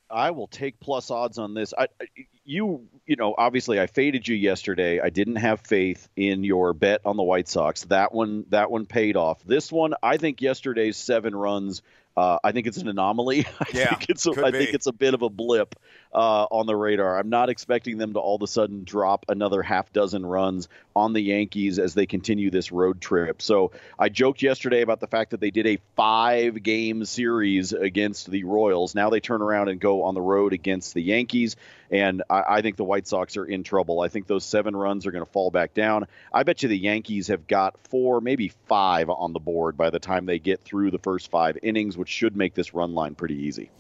I 0.10 0.32
will 0.32 0.48
take 0.48 0.80
plus 0.80 1.10
odds 1.10 1.38
on 1.40 1.54
this. 1.54 1.74
I, 1.76 1.88
you, 2.44 2.88
you 3.06 3.16
know, 3.16 3.34
obviously 3.38 3.80
I 3.80 3.88
faded 3.88 4.28
you 4.28 4.36
yesterday. 4.36 5.00
I 5.00 5.10
didn't 5.10 5.38
have 5.38 5.62
faith 5.62 6.08
in 6.16 6.44
your 6.44 6.74
bet 6.74 7.02
on 7.06 7.18
the 7.18 7.24
White 7.24 7.48
Sox. 7.48 7.84
That 7.86 8.14
one, 8.14 8.46
that 8.50 8.70
one 8.70 8.86
paid 8.86 9.18
off. 9.18 9.44
This 9.44 9.72
one, 9.72 9.96
I 10.04 10.18
think 10.18 10.42
yesterday's 10.42 10.98
seven 10.98 11.36
runs 11.36 11.82
uh, 12.16 12.38
I 12.44 12.52
think 12.52 12.68
it's 12.68 12.78
an 12.78 12.88
anomaly. 12.88 13.46
I 13.60 13.66
yeah, 13.74 13.90
think 13.90 14.10
it's 14.10 14.26
a, 14.26 14.32
I 14.46 14.52
be. 14.52 14.60
think 14.60 14.74
it's 14.74 14.88
a 14.88 14.92
bit 14.92 15.14
of 15.14 15.22
a 15.22 15.30
blip 15.30 15.76
uh, 16.14 16.44
on 16.52 16.68
the 16.68 16.76
radar. 16.76 17.18
I'm 17.18 17.30
not 17.30 17.50
expecting 17.50 17.98
them 17.98 18.14
to 18.14 18.20
all 18.20 18.36
of 18.36 18.42
a 18.44 18.48
sudden 18.48 18.84
drop 18.84 19.26
another 19.30 19.64
half 19.64 19.92
dozen 19.94 20.26
runs 20.26 20.70
on 20.96 21.14
the 21.14 21.22
Yankees 21.22 21.80
as 21.80 21.96
they 21.96 22.06
continue 22.06 22.52
this 22.52 22.72
road 22.72 23.02
trip. 23.02 23.42
So 23.42 23.72
I 23.98 24.10
joked 24.10 24.44
yesterday 24.44 24.82
about 24.82 25.00
the 25.00 25.08
fact 25.08 25.32
that 25.32 25.40
they 25.40 25.50
did 25.50 25.66
a 25.66 25.80
five 25.96 26.62
game 26.62 27.04
series 27.06 27.74
against 27.74 28.30
the 28.30 28.44
Royals. 28.44 28.94
Now 28.94 29.10
they 29.10 29.20
turn 29.20 29.42
around 29.42 29.70
and 29.70 29.80
go 29.80 30.04
on 30.04 30.14
the 30.14 30.22
road 30.22 30.54
against 30.54 30.94
the 30.94 31.02
Yankees. 31.02 31.56
And 31.90 32.24
I, 32.30 32.44
I 32.48 32.62
think 32.62 32.76
the 32.76 32.84
White 32.84 33.08
Sox 33.08 33.38
are 33.38 33.46
in 33.46 33.64
trouble. 33.64 34.02
I 34.02 34.08
think 34.08 34.28
those 34.28 34.46
seven 34.46 34.76
runs 34.76 35.06
are 35.06 35.12
going 35.12 35.26
to 35.26 35.32
fall 35.32 35.52
back 35.52 35.74
down. 35.74 36.08
I 36.32 36.44
bet 36.44 36.64
you 36.64 36.70
the 36.70 36.78
Yankees 36.78 37.28
have 37.28 37.48
got 37.48 37.76
four, 37.88 38.22
maybe 38.22 38.52
five 38.68 39.10
on 39.10 39.34
the 39.34 39.40
board 39.40 39.78
by 39.78 39.90
the 39.90 40.00
time 40.00 40.26
they 40.26 40.40
get 40.40 40.62
through 40.62 40.92
the 40.92 41.00
first 41.00 41.30
five 41.32 41.58
innings, 41.64 41.98
which 42.04 42.10
should 42.10 42.36
make 42.36 42.54
this 42.54 42.74
run 42.74 42.94
line 42.94 43.16
pretty 43.16 43.36
easy. 43.36 43.72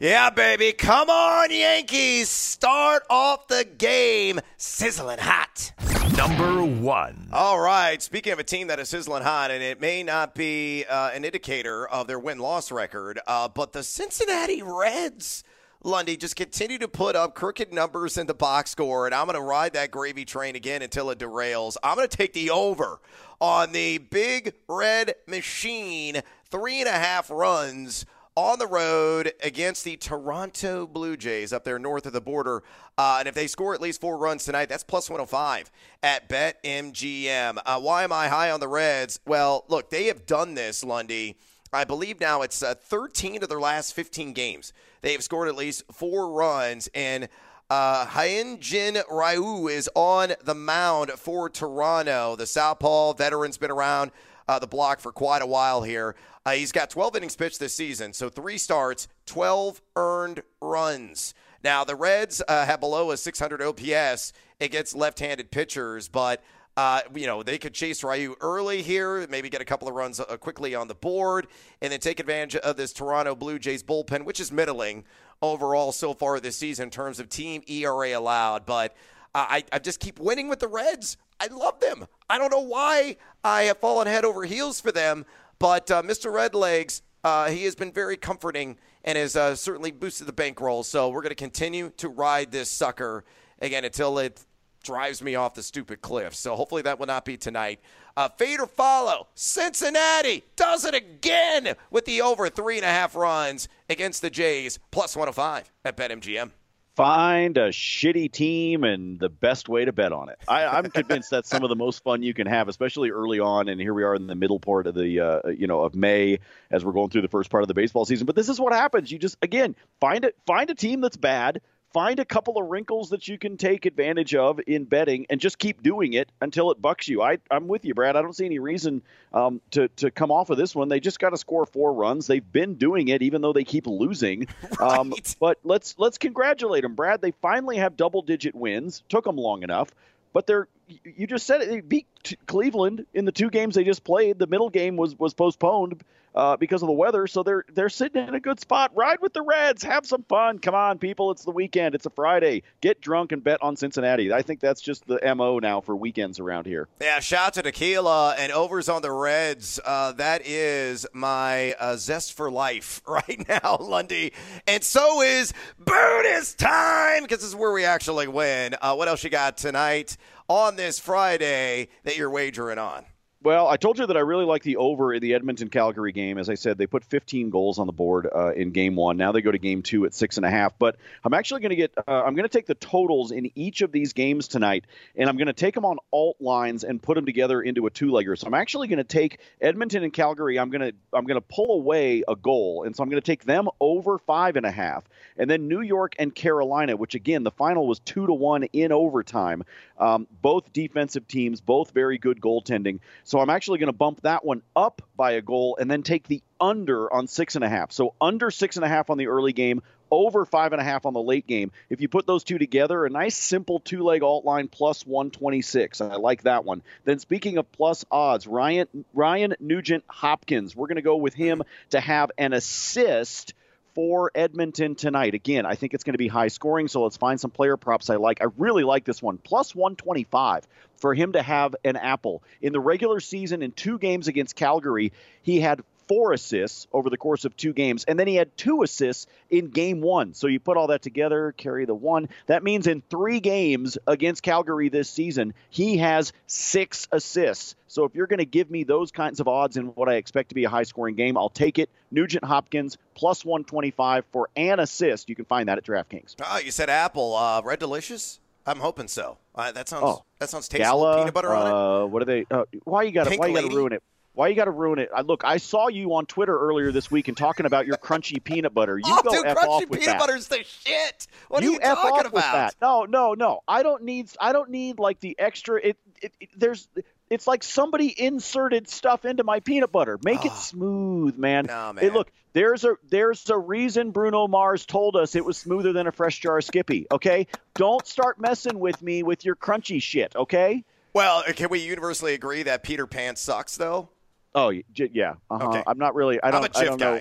Yeah, 0.00 0.30
baby. 0.30 0.72
Come 0.72 1.08
on, 1.08 1.52
Yankees. 1.52 2.28
Start 2.28 3.04
off 3.08 3.46
the 3.46 3.64
game 3.64 4.40
sizzling 4.56 5.20
hot. 5.20 5.70
Number 6.16 6.64
one. 6.64 7.28
All 7.32 7.60
right. 7.60 8.02
Speaking 8.02 8.32
of 8.32 8.40
a 8.40 8.42
team 8.42 8.66
that 8.66 8.80
is 8.80 8.88
sizzling 8.88 9.22
hot, 9.22 9.52
and 9.52 9.62
it 9.62 9.80
may 9.80 10.02
not 10.02 10.34
be 10.34 10.84
uh, 10.84 11.10
an 11.10 11.24
indicator 11.24 11.86
of 11.86 12.08
their 12.08 12.18
win 12.18 12.40
loss 12.40 12.72
record, 12.72 13.20
uh, 13.28 13.46
but 13.46 13.72
the 13.72 13.84
Cincinnati 13.84 14.62
Reds. 14.62 15.44
Lundy 15.82 16.16
just 16.16 16.36
continue 16.36 16.76
to 16.78 16.88
put 16.88 17.16
up 17.16 17.34
crooked 17.34 17.72
numbers 17.72 18.18
in 18.18 18.26
the 18.26 18.34
box 18.34 18.72
score, 18.72 19.06
and 19.06 19.14
I'm 19.14 19.26
going 19.26 19.36
to 19.36 19.40
ride 19.40 19.74
that 19.74 19.92
gravy 19.92 20.26
train 20.26 20.56
again 20.56 20.82
until 20.82 21.08
it 21.10 21.18
derails. 21.20 21.76
I'm 21.84 21.96
going 21.96 22.08
to 22.08 22.16
take 22.16 22.34
the 22.34 22.50
over 22.50 23.00
on 23.40 23.72
the 23.72 23.96
big 23.96 24.52
red 24.68 25.14
machine, 25.26 26.20
three 26.50 26.80
and 26.80 26.88
a 26.88 26.92
half 26.92 27.30
runs 27.30 28.04
on 28.34 28.58
the 28.58 28.66
road 28.66 29.32
against 29.42 29.84
the 29.84 29.96
Toronto 29.96 30.86
Blue 30.86 31.16
Jays 31.16 31.52
up 31.52 31.64
there 31.64 31.78
north 31.78 32.06
of 32.06 32.12
the 32.12 32.20
border. 32.20 32.62
Uh, 32.96 33.16
and 33.20 33.28
if 33.28 33.34
they 33.34 33.46
score 33.46 33.74
at 33.74 33.80
least 33.80 34.00
four 34.00 34.16
runs 34.16 34.44
tonight, 34.44 34.68
that's 34.68 34.84
plus 34.84 35.10
105 35.10 35.70
at 36.02 36.28
BetMGM. 36.28 37.58
Uh, 37.64 37.80
why 37.80 38.04
am 38.04 38.12
I 38.12 38.28
high 38.28 38.50
on 38.50 38.60
the 38.60 38.68
Reds? 38.68 39.20
Well, 39.26 39.64
look, 39.68 39.90
they 39.90 40.06
have 40.06 40.26
done 40.26 40.54
this, 40.54 40.84
Lundy. 40.84 41.36
I 41.72 41.84
believe 41.84 42.20
now 42.20 42.42
it's 42.42 42.62
uh, 42.62 42.74
13 42.74 43.42
of 43.42 43.48
their 43.48 43.60
last 43.60 43.94
15 43.94 44.32
games. 44.32 44.72
They 45.02 45.12
have 45.12 45.22
scored 45.22 45.48
at 45.48 45.54
least 45.54 45.84
four 45.92 46.32
runs, 46.32 46.88
and 46.94 47.28
uh, 47.70 48.06
Hyun-Jin 48.06 48.98
Ryu 49.08 49.68
is 49.68 49.88
on 49.94 50.32
the 50.42 50.54
mound 50.54 51.10
for 51.12 51.48
Toronto. 51.48 52.34
The 52.34 52.46
Southpaw 52.46 53.14
veteran's 53.14 53.56
been 53.56 53.70
around 53.70 54.10
uh, 54.48 54.58
the 54.58 54.66
block 54.66 54.98
for 54.98 55.12
quite 55.12 55.42
a 55.42 55.46
while 55.46 55.82
here. 55.82 56.16
Uh, 56.46 56.52
he's 56.52 56.72
got 56.72 56.90
12 56.90 57.16
innings 57.16 57.36
pitched 57.36 57.60
this 57.60 57.74
season, 57.74 58.12
so 58.12 58.28
three 58.28 58.56
starts, 58.56 59.08
12 59.26 59.82
earned 59.96 60.42
runs. 60.62 61.34
Now, 61.62 61.84
the 61.84 61.94
Reds 61.94 62.42
uh, 62.48 62.64
have 62.64 62.80
below 62.80 63.10
a 63.10 63.16
600 63.16 63.60
OPS 63.60 64.32
against 64.60 64.96
left 64.96 65.18
handed 65.18 65.50
pitchers, 65.50 66.08
but 66.08 66.42
uh, 66.76 67.02
you 67.14 67.26
know, 67.26 67.42
they 67.42 67.58
could 67.58 67.74
chase 67.74 68.02
Ryu 68.02 68.36
early 68.40 68.80
here, 68.80 69.26
maybe 69.28 69.50
get 69.50 69.60
a 69.60 69.66
couple 69.66 69.86
of 69.86 69.94
runs 69.94 70.18
uh, 70.18 70.24
quickly 70.38 70.74
on 70.74 70.88
the 70.88 70.94
board, 70.94 71.46
and 71.82 71.92
then 71.92 72.00
take 72.00 72.20
advantage 72.20 72.56
of 72.56 72.76
this 72.76 72.92
Toronto 72.92 73.34
Blue 73.34 73.58
Jays 73.58 73.82
bullpen, 73.82 74.24
which 74.24 74.40
is 74.40 74.50
middling 74.50 75.04
overall 75.42 75.92
so 75.92 76.14
far 76.14 76.40
this 76.40 76.56
season 76.56 76.84
in 76.84 76.90
terms 76.90 77.20
of 77.20 77.28
team 77.28 77.62
ERA 77.66 78.18
allowed. 78.18 78.64
But 78.64 78.96
uh, 79.34 79.46
I, 79.48 79.64
I 79.72 79.78
just 79.78 80.00
keep 80.00 80.18
winning 80.18 80.48
with 80.48 80.60
the 80.60 80.68
Reds. 80.68 81.18
I 81.38 81.48
love 81.48 81.80
them. 81.80 82.06
I 82.28 82.38
don't 82.38 82.50
know 82.50 82.60
why 82.60 83.16
I 83.44 83.62
have 83.62 83.78
fallen 83.78 84.06
head 84.06 84.24
over 84.24 84.44
heels 84.44 84.80
for 84.80 84.92
them, 84.92 85.26
but 85.60 85.88
uh, 85.90 86.02
Mr. 86.02 86.32
Redlegs, 86.32 87.02
uh, 87.22 87.48
he 87.50 87.64
has 87.64 87.76
been 87.76 87.92
very 87.92 88.16
comforting 88.16 88.76
and 89.04 89.16
has 89.16 89.36
uh, 89.36 89.54
certainly 89.54 89.92
boosted 89.92 90.26
the 90.26 90.32
bankroll. 90.32 90.82
So 90.82 91.10
we're 91.10 91.22
going 91.22 91.28
to 91.28 91.36
continue 91.36 91.90
to 91.98 92.08
ride 92.08 92.50
this 92.50 92.68
sucker 92.68 93.24
again 93.60 93.84
until 93.84 94.18
it 94.18 94.44
drives 94.82 95.22
me 95.22 95.34
off 95.34 95.54
the 95.54 95.62
stupid 95.62 96.00
cliff. 96.00 96.34
So 96.34 96.56
hopefully 96.56 96.82
that 96.82 96.98
will 96.98 97.06
not 97.06 97.24
be 97.24 97.36
tonight. 97.36 97.80
Uh, 98.16 98.28
fade 98.30 98.58
or 98.58 98.66
follow. 98.66 99.28
Cincinnati 99.34 100.42
does 100.56 100.84
it 100.84 100.94
again 100.94 101.74
with 101.90 102.06
the 102.06 102.22
over 102.22 102.48
three 102.48 102.76
and 102.76 102.84
a 102.84 102.88
half 102.88 103.14
runs 103.14 103.68
against 103.88 104.22
the 104.22 104.30
Jays, 104.30 104.78
plus 104.90 105.14
105 105.14 105.70
at 105.84 105.96
BetMGM 105.96 106.50
find 106.96 107.56
a 107.56 107.68
shitty 107.68 108.30
team 108.30 108.84
and 108.84 109.18
the 109.18 109.28
best 109.28 109.68
way 109.68 109.84
to 109.84 109.92
bet 109.92 110.12
on 110.12 110.28
it. 110.28 110.38
I, 110.48 110.78
am 110.78 110.90
convinced 110.90 111.30
that's 111.30 111.48
some 111.48 111.62
of 111.62 111.68
the 111.68 111.76
most 111.76 112.02
fun 112.02 112.22
you 112.22 112.34
can 112.34 112.46
have, 112.46 112.68
especially 112.68 113.10
early 113.10 113.40
on. 113.40 113.68
And 113.68 113.80
here 113.80 113.94
we 113.94 114.02
are 114.02 114.14
in 114.14 114.26
the 114.26 114.34
middle 114.34 114.60
part 114.60 114.86
of 114.86 114.94
the 114.94 115.20
uh, 115.20 115.48
you 115.48 115.66
know 115.66 115.80
of 115.82 115.94
May 115.94 116.38
as 116.70 116.84
we're 116.84 116.92
going 116.92 117.10
through 117.10 117.22
the 117.22 117.28
first 117.28 117.50
part 117.50 117.62
of 117.62 117.68
the 117.68 117.74
baseball 117.74 118.04
season. 118.04 118.26
But 118.26 118.36
this 118.36 118.48
is 118.48 118.60
what 118.60 118.72
happens. 118.72 119.10
You 119.10 119.18
just 119.18 119.36
again 119.42 119.76
find 120.00 120.24
it 120.24 120.36
find 120.46 120.68
a 120.70 120.74
team 120.74 121.00
that's 121.00 121.16
bad, 121.16 121.60
find 121.92 122.20
a 122.20 122.24
couple 122.24 122.58
of 122.58 122.68
wrinkles 122.68 123.10
that 123.10 123.26
you 123.26 123.38
can 123.38 123.56
take 123.56 123.86
advantage 123.86 124.34
of 124.34 124.60
in 124.66 124.84
betting 124.84 125.26
and 125.28 125.40
just 125.40 125.58
keep 125.58 125.82
doing 125.82 126.12
it 126.12 126.30
until 126.40 126.70
it 126.70 126.80
bucks 126.80 127.08
you. 127.08 127.22
I, 127.22 127.38
I'm 127.50 127.68
with 127.68 127.84
you, 127.84 127.94
Brad. 127.94 128.16
I 128.16 128.22
don't 128.22 128.34
see 128.34 128.44
any 128.44 128.58
reason 128.58 129.02
um, 129.32 129.60
to, 129.72 129.88
to 129.96 130.10
come 130.10 130.30
off 130.30 130.50
of 130.50 130.56
this 130.56 130.74
one. 130.74 130.88
They 130.88 131.00
just 131.00 131.18
got 131.18 131.30
to 131.30 131.36
score 131.36 131.66
four 131.66 131.92
runs. 131.92 132.26
They've 132.26 132.52
been 132.52 132.74
doing 132.74 133.08
it 133.08 133.22
even 133.22 133.42
though 133.42 133.52
they 133.52 133.64
keep 133.64 133.86
losing. 133.86 134.46
Right. 134.78 134.98
Um, 134.98 135.14
but 135.40 135.58
let's 135.64 135.96
let's 135.98 136.16
congratulate 136.16 136.82
them, 136.82 136.94
Brad. 136.94 137.20
They 137.20 137.32
finally 137.32 137.78
have 137.78 137.96
double 137.96 138.22
digit 138.22 138.54
wins. 138.54 139.02
Took 139.08 139.24
them 139.24 139.36
long 139.36 139.62
enough. 139.62 139.90
But 140.32 140.46
they're 140.46 140.68
you 141.04 141.26
just 141.26 141.46
said 141.46 141.62
it. 141.62 141.68
They 141.68 141.80
beat 141.80 142.06
Cleveland 142.46 143.06
in 143.12 143.24
the 143.24 143.32
two 143.32 143.50
games 143.50 143.74
they 143.74 143.84
just 143.84 144.04
played. 144.04 144.38
The 144.38 144.46
middle 144.46 144.70
game 144.70 144.96
was 144.96 145.18
was 145.18 145.34
postponed 145.34 146.02
uh, 146.34 146.56
because 146.56 146.82
of 146.82 146.86
the 146.86 146.92
weather. 146.92 147.26
So 147.26 147.42
they're 147.42 147.64
they're 147.72 147.88
sitting 147.88 148.26
in 148.26 148.34
a 148.34 148.40
good 148.40 148.60
spot. 148.60 148.92
Ride 148.94 149.20
with 149.20 149.32
the 149.32 149.42
Reds. 149.42 149.82
Have 149.82 150.06
some 150.06 150.22
fun. 150.24 150.58
Come 150.58 150.74
on, 150.74 150.98
people. 150.98 151.30
It's 151.30 151.44
the 151.44 151.50
weekend. 151.50 151.94
It's 151.94 152.06
a 152.06 152.10
Friday. 152.10 152.62
Get 152.80 153.00
drunk 153.00 153.32
and 153.32 153.42
bet 153.42 153.62
on 153.62 153.76
Cincinnati. 153.76 154.32
I 154.32 154.42
think 154.42 154.60
that's 154.60 154.80
just 154.80 155.06
the 155.06 155.18
mo 155.34 155.58
now 155.58 155.80
for 155.80 155.96
weekends 155.96 156.38
around 156.40 156.66
here. 156.66 156.88
Yeah. 157.00 157.20
Shout 157.20 157.48
out 157.48 157.54
to 157.54 157.62
Tequila 157.62 158.34
and 158.38 158.52
overs 158.52 158.88
on 158.88 159.02
the 159.02 159.12
Reds. 159.12 159.80
Uh, 159.84 160.12
that 160.12 160.46
is 160.46 161.06
my 161.12 161.72
uh, 161.80 161.96
zest 161.96 162.34
for 162.34 162.50
life 162.50 163.02
right 163.06 163.46
now, 163.48 163.76
Lundy. 163.80 164.32
And 164.66 164.82
so 164.82 165.22
is 165.22 165.52
bonus 165.78 166.54
time 166.54 167.22
because 167.22 167.38
this 167.38 167.48
is 167.48 167.56
where 167.56 167.72
we 167.72 167.84
actually 167.84 168.28
win. 168.28 168.74
Uh, 168.80 168.94
what 168.94 169.08
else 169.08 169.24
you 169.24 169.30
got 169.30 169.56
tonight 169.56 170.16
on 170.48 170.76
this 170.76 170.98
Friday 170.98 171.88
that 172.04 172.16
you're 172.16 172.30
wagering 172.30 172.78
on? 172.78 173.04
Well, 173.42 173.68
I 173.68 173.78
told 173.78 173.98
you 173.98 174.06
that 174.06 174.18
I 174.18 174.20
really 174.20 174.44
like 174.44 174.64
the 174.64 174.76
over 174.76 175.14
in 175.14 175.22
the 175.22 175.32
Edmonton 175.32 175.70
Calgary 175.70 176.12
game. 176.12 176.36
As 176.36 176.50
I 176.50 176.56
said, 176.56 176.76
they 176.76 176.86
put 176.86 177.04
15 177.04 177.48
goals 177.48 177.78
on 177.78 177.86
the 177.86 177.92
board 177.92 178.28
uh, 178.30 178.52
in 178.52 178.70
game 178.70 178.96
one. 178.96 179.16
Now 179.16 179.32
they 179.32 179.40
go 179.40 179.50
to 179.50 179.56
game 179.56 179.80
two 179.80 180.04
at 180.04 180.12
six 180.12 180.36
and 180.36 180.44
a 180.44 180.50
half. 180.50 180.78
But 180.78 180.96
I'm 181.24 181.32
actually 181.32 181.62
going 181.62 181.70
to 181.70 181.76
get, 181.76 181.94
uh, 181.96 182.22
I'm 182.22 182.34
going 182.34 182.46
to 182.46 182.50
take 182.50 182.66
the 182.66 182.74
totals 182.74 183.32
in 183.32 183.50
each 183.54 183.80
of 183.80 183.92
these 183.92 184.12
games 184.12 184.46
tonight, 184.46 184.84
and 185.16 185.26
I'm 185.26 185.38
going 185.38 185.46
to 185.46 185.54
take 185.54 185.74
them 185.74 185.86
on 185.86 185.96
alt 186.12 186.36
lines 186.38 186.84
and 186.84 187.02
put 187.02 187.14
them 187.14 187.24
together 187.24 187.62
into 187.62 187.86
a 187.86 187.90
two-legger. 187.90 188.36
So 188.36 188.46
I'm 188.46 188.52
actually 188.52 188.88
going 188.88 188.98
to 188.98 189.04
take 189.04 189.40
Edmonton 189.58 190.04
and 190.04 190.12
Calgary. 190.12 190.58
I'm 190.58 190.68
going 190.68 190.92
to, 190.92 190.94
I'm 191.14 191.24
going 191.24 191.40
to 191.40 191.46
pull 191.48 191.72
away 191.80 192.22
a 192.28 192.36
goal, 192.36 192.82
and 192.84 192.94
so 192.94 193.02
I'm 193.02 193.08
going 193.08 193.22
to 193.22 193.26
take 193.26 193.44
them 193.44 193.70
over 193.80 194.18
five 194.18 194.56
and 194.56 194.66
a 194.66 194.70
half, 194.70 195.04
and 195.38 195.48
then 195.48 195.66
New 195.66 195.80
York 195.80 196.14
and 196.18 196.34
Carolina, 196.34 196.94
which 196.94 197.14
again 197.14 197.42
the 197.42 197.50
final 197.50 197.86
was 197.86 198.00
two 198.00 198.26
to 198.26 198.34
one 198.34 198.64
in 198.64 198.92
overtime. 198.92 199.64
Um, 199.96 200.26
both 200.42 200.72
defensive 200.74 201.26
teams, 201.26 201.62
both 201.62 201.92
very 201.92 202.18
good 202.18 202.38
goaltending. 202.40 203.00
So 203.30 203.38
I'm 203.38 203.48
actually 203.48 203.78
going 203.78 203.86
to 203.86 203.92
bump 203.92 204.22
that 204.22 204.44
one 204.44 204.60
up 204.74 205.02
by 205.16 205.32
a 205.34 205.40
goal 205.40 205.76
and 205.80 205.88
then 205.88 206.02
take 206.02 206.26
the 206.26 206.42
under 206.60 207.12
on 207.14 207.28
six 207.28 207.54
and 207.54 207.62
a 207.62 207.68
half. 207.68 207.92
So 207.92 208.14
under 208.20 208.50
six 208.50 208.74
and 208.74 208.84
a 208.84 208.88
half 208.88 209.08
on 209.08 209.18
the 209.18 209.28
early 209.28 209.52
game, 209.52 209.82
over 210.10 210.44
five 210.44 210.72
and 210.72 210.80
a 210.80 210.84
half 210.84 211.06
on 211.06 211.12
the 211.12 211.22
late 211.22 211.46
game. 211.46 211.70
If 211.90 212.00
you 212.00 212.08
put 212.08 212.26
those 212.26 212.42
two 212.42 212.58
together, 212.58 213.06
a 213.06 213.08
nice 213.08 213.36
simple 213.36 213.78
two 213.78 214.02
leg 214.02 214.24
alt 214.24 214.44
line 214.44 214.66
plus 214.66 215.06
126. 215.06 216.00
I 216.00 216.16
like 216.16 216.42
that 216.42 216.64
one. 216.64 216.82
Then 217.04 217.20
speaking 217.20 217.58
of 217.58 217.70
plus 217.70 218.04
odds, 218.10 218.48
Ryan 218.48 218.88
Ryan 219.14 219.54
Nugent 219.60 220.02
Hopkins. 220.08 220.74
We're 220.74 220.88
going 220.88 220.96
to 220.96 221.02
go 221.02 221.14
with 221.14 221.34
him 221.34 221.62
to 221.90 222.00
have 222.00 222.32
an 222.36 222.52
assist 222.52 223.54
for 223.94 224.30
Edmonton 224.34 224.94
tonight. 224.94 225.34
Again, 225.34 225.66
I 225.66 225.74
think 225.74 225.94
it's 225.94 226.04
going 226.04 226.14
to 226.14 226.18
be 226.18 226.28
high 226.28 226.48
scoring, 226.48 226.88
so 226.88 227.02
let's 227.02 227.16
find 227.16 227.40
some 227.40 227.50
player 227.50 227.76
props 227.76 228.10
I 228.10 228.16
like. 228.16 228.40
I 228.40 228.46
really 228.56 228.84
like 228.84 229.04
this 229.04 229.22
one. 229.22 229.38
Plus 229.38 229.74
125 229.74 230.66
for 230.96 231.14
him 231.14 231.32
to 231.32 231.42
have 231.42 231.74
an 231.84 231.96
apple. 231.96 232.42
In 232.60 232.72
the 232.72 232.80
regular 232.80 233.20
season, 233.20 233.62
in 233.62 233.72
two 233.72 233.98
games 233.98 234.28
against 234.28 234.56
Calgary, 234.56 235.12
he 235.42 235.60
had 235.60 235.80
four 236.10 236.32
assists 236.32 236.88
over 236.92 237.08
the 237.08 237.16
course 237.16 237.44
of 237.44 237.56
two 237.56 237.72
games, 237.72 238.04
and 238.04 238.18
then 238.18 238.26
he 238.26 238.34
had 238.34 238.56
two 238.56 238.82
assists 238.82 239.28
in 239.48 239.68
game 239.68 240.00
one. 240.00 240.34
So 240.34 240.48
you 240.48 240.58
put 240.58 240.76
all 240.76 240.88
that 240.88 241.02
together, 241.02 241.54
carry 241.56 241.84
the 241.84 241.94
one. 241.94 242.28
That 242.48 242.64
means 242.64 242.88
in 242.88 243.00
three 243.08 243.38
games 243.38 243.96
against 244.08 244.42
Calgary 244.42 244.88
this 244.88 245.08
season, 245.08 245.54
he 245.68 245.98
has 245.98 246.32
six 246.48 247.06
assists. 247.12 247.76
So 247.86 248.06
if 248.06 248.16
you're 248.16 248.26
going 248.26 248.40
to 248.40 248.44
give 248.44 248.72
me 248.72 248.82
those 248.82 249.12
kinds 249.12 249.38
of 249.38 249.46
odds 249.46 249.76
in 249.76 249.86
what 249.86 250.08
I 250.08 250.14
expect 250.14 250.48
to 250.48 250.56
be 250.56 250.64
a 250.64 250.68
high 250.68 250.82
scoring 250.82 251.14
game, 251.14 251.38
I'll 251.38 251.48
take 251.48 251.78
it. 251.78 251.88
Nugent 252.10 252.44
Hopkins 252.44 252.98
plus 253.14 253.44
125 253.44 254.24
for 254.32 254.48
an 254.56 254.80
assist. 254.80 255.28
You 255.28 255.36
can 255.36 255.44
find 255.44 255.68
that 255.68 255.78
at 255.78 255.84
DraftKings. 255.84 256.34
Oh, 256.44 256.58
you 256.58 256.72
said 256.72 256.90
Apple. 256.90 257.36
Uh, 257.36 257.62
Red 257.62 257.78
Delicious? 257.78 258.40
I'm 258.66 258.80
hoping 258.80 259.06
so. 259.06 259.38
Uh, 259.54 259.70
that 259.72 259.88
sounds 259.88 260.04
oh. 260.04 260.24
that 260.38 260.50
sounds 260.50 260.68
tasty. 260.68 260.82
Gala, 260.82 261.18
peanut 261.18 261.34
butter 261.34 261.52
on 261.54 261.66
uh, 261.66 262.04
it. 262.04 262.08
What 262.08 262.22
are 262.22 262.24
they? 262.24 262.46
Uh, 262.50 262.64
why 262.84 263.04
you 263.04 263.12
got 263.12 263.28
to 263.28 263.36
why 263.36 263.46
you 263.46 263.54
got 263.54 263.70
to 263.70 263.76
ruin 263.76 263.92
it? 263.92 264.02
Why 264.34 264.48
you 264.48 264.54
got 264.54 264.66
to 264.66 264.70
ruin 264.70 265.00
it? 265.00 265.10
I, 265.14 265.22
look, 265.22 265.44
I 265.44 265.56
saw 265.56 265.88
you 265.88 266.14
on 266.14 266.24
Twitter 266.26 266.56
earlier 266.56 266.92
this 266.92 267.10
week 267.10 267.28
and 267.28 267.36
talking 267.36 267.66
about 267.66 267.86
your 267.86 267.96
crunchy 267.96 268.42
peanut 268.42 268.72
butter. 268.72 268.96
You 268.96 269.04
oh, 269.06 269.22
go 269.22 269.30
dude, 269.30 269.46
f 269.46 269.56
crunchy 269.56 269.68
off 269.68 269.80
with 269.88 270.00
peanut 270.00 270.06
that. 270.06 270.18
butter's 270.20 270.46
the 270.46 270.64
shit. 270.64 271.26
What 271.48 271.62
you 271.62 271.70
are 271.70 271.72
you 271.72 271.78
f 271.82 271.98
talking 271.98 272.26
about? 272.26 272.74
No, 272.80 273.04
no, 273.04 273.34
no. 273.34 273.60
I 273.66 273.82
don't 273.82 274.04
need. 274.04 274.30
I 274.40 274.52
don't 274.52 274.70
need 274.70 274.98
like 274.98 275.18
the 275.20 275.36
extra. 275.38 275.80
It, 275.82 275.96
it, 276.22 276.32
it 276.40 276.48
there's. 276.56 276.88
It's 277.28 277.46
like 277.46 277.62
somebody 277.62 278.12
inserted 278.20 278.88
stuff 278.88 279.24
into 279.24 279.44
my 279.44 279.60
peanut 279.60 279.92
butter. 279.92 280.18
Make 280.24 280.44
it 280.44 280.52
ah. 280.52 280.56
smooth, 280.56 281.36
man. 281.36 281.66
No, 281.66 281.92
man. 281.92 282.04
Hey, 282.04 282.10
look, 282.10 282.32
there's 282.52 282.84
a 282.84 282.96
there's 283.08 283.48
a 283.50 283.58
reason 283.58 284.10
Bruno 284.10 284.48
Mars 284.48 284.86
told 284.86 285.16
us 285.16 285.36
it 285.36 285.44
was 285.44 285.56
smoother 285.56 285.92
than 285.92 286.06
a 286.06 286.12
fresh 286.12 286.40
jar 286.40 286.58
of 286.58 286.64
Skippy. 286.64 287.06
Okay, 287.10 287.46
don't 287.74 288.06
start 288.06 288.40
messing 288.40 288.78
with 288.78 289.00
me 289.02 289.22
with 289.22 289.44
your 289.44 289.56
crunchy 289.56 290.02
shit. 290.02 290.34
Okay. 290.36 290.84
Well, 291.12 291.42
can 291.54 291.70
we 291.70 291.80
universally 291.80 292.34
agree 292.34 292.62
that 292.62 292.84
Peter 292.84 293.06
Pan 293.06 293.34
sucks, 293.34 293.76
though? 293.76 294.08
Oh 294.54 294.70
yeah, 294.70 295.34
uh-huh. 295.50 295.68
Okay. 295.68 295.82
I'm 295.86 295.98
not 295.98 296.14
really. 296.14 296.42
I 296.42 296.50
don't. 296.50 296.64
I'm 296.64 296.70
a 296.72 296.78
I 296.78 296.82
Jif 296.82 296.86
don't 296.86 296.98
guy. 296.98 297.10
know. 297.16 297.20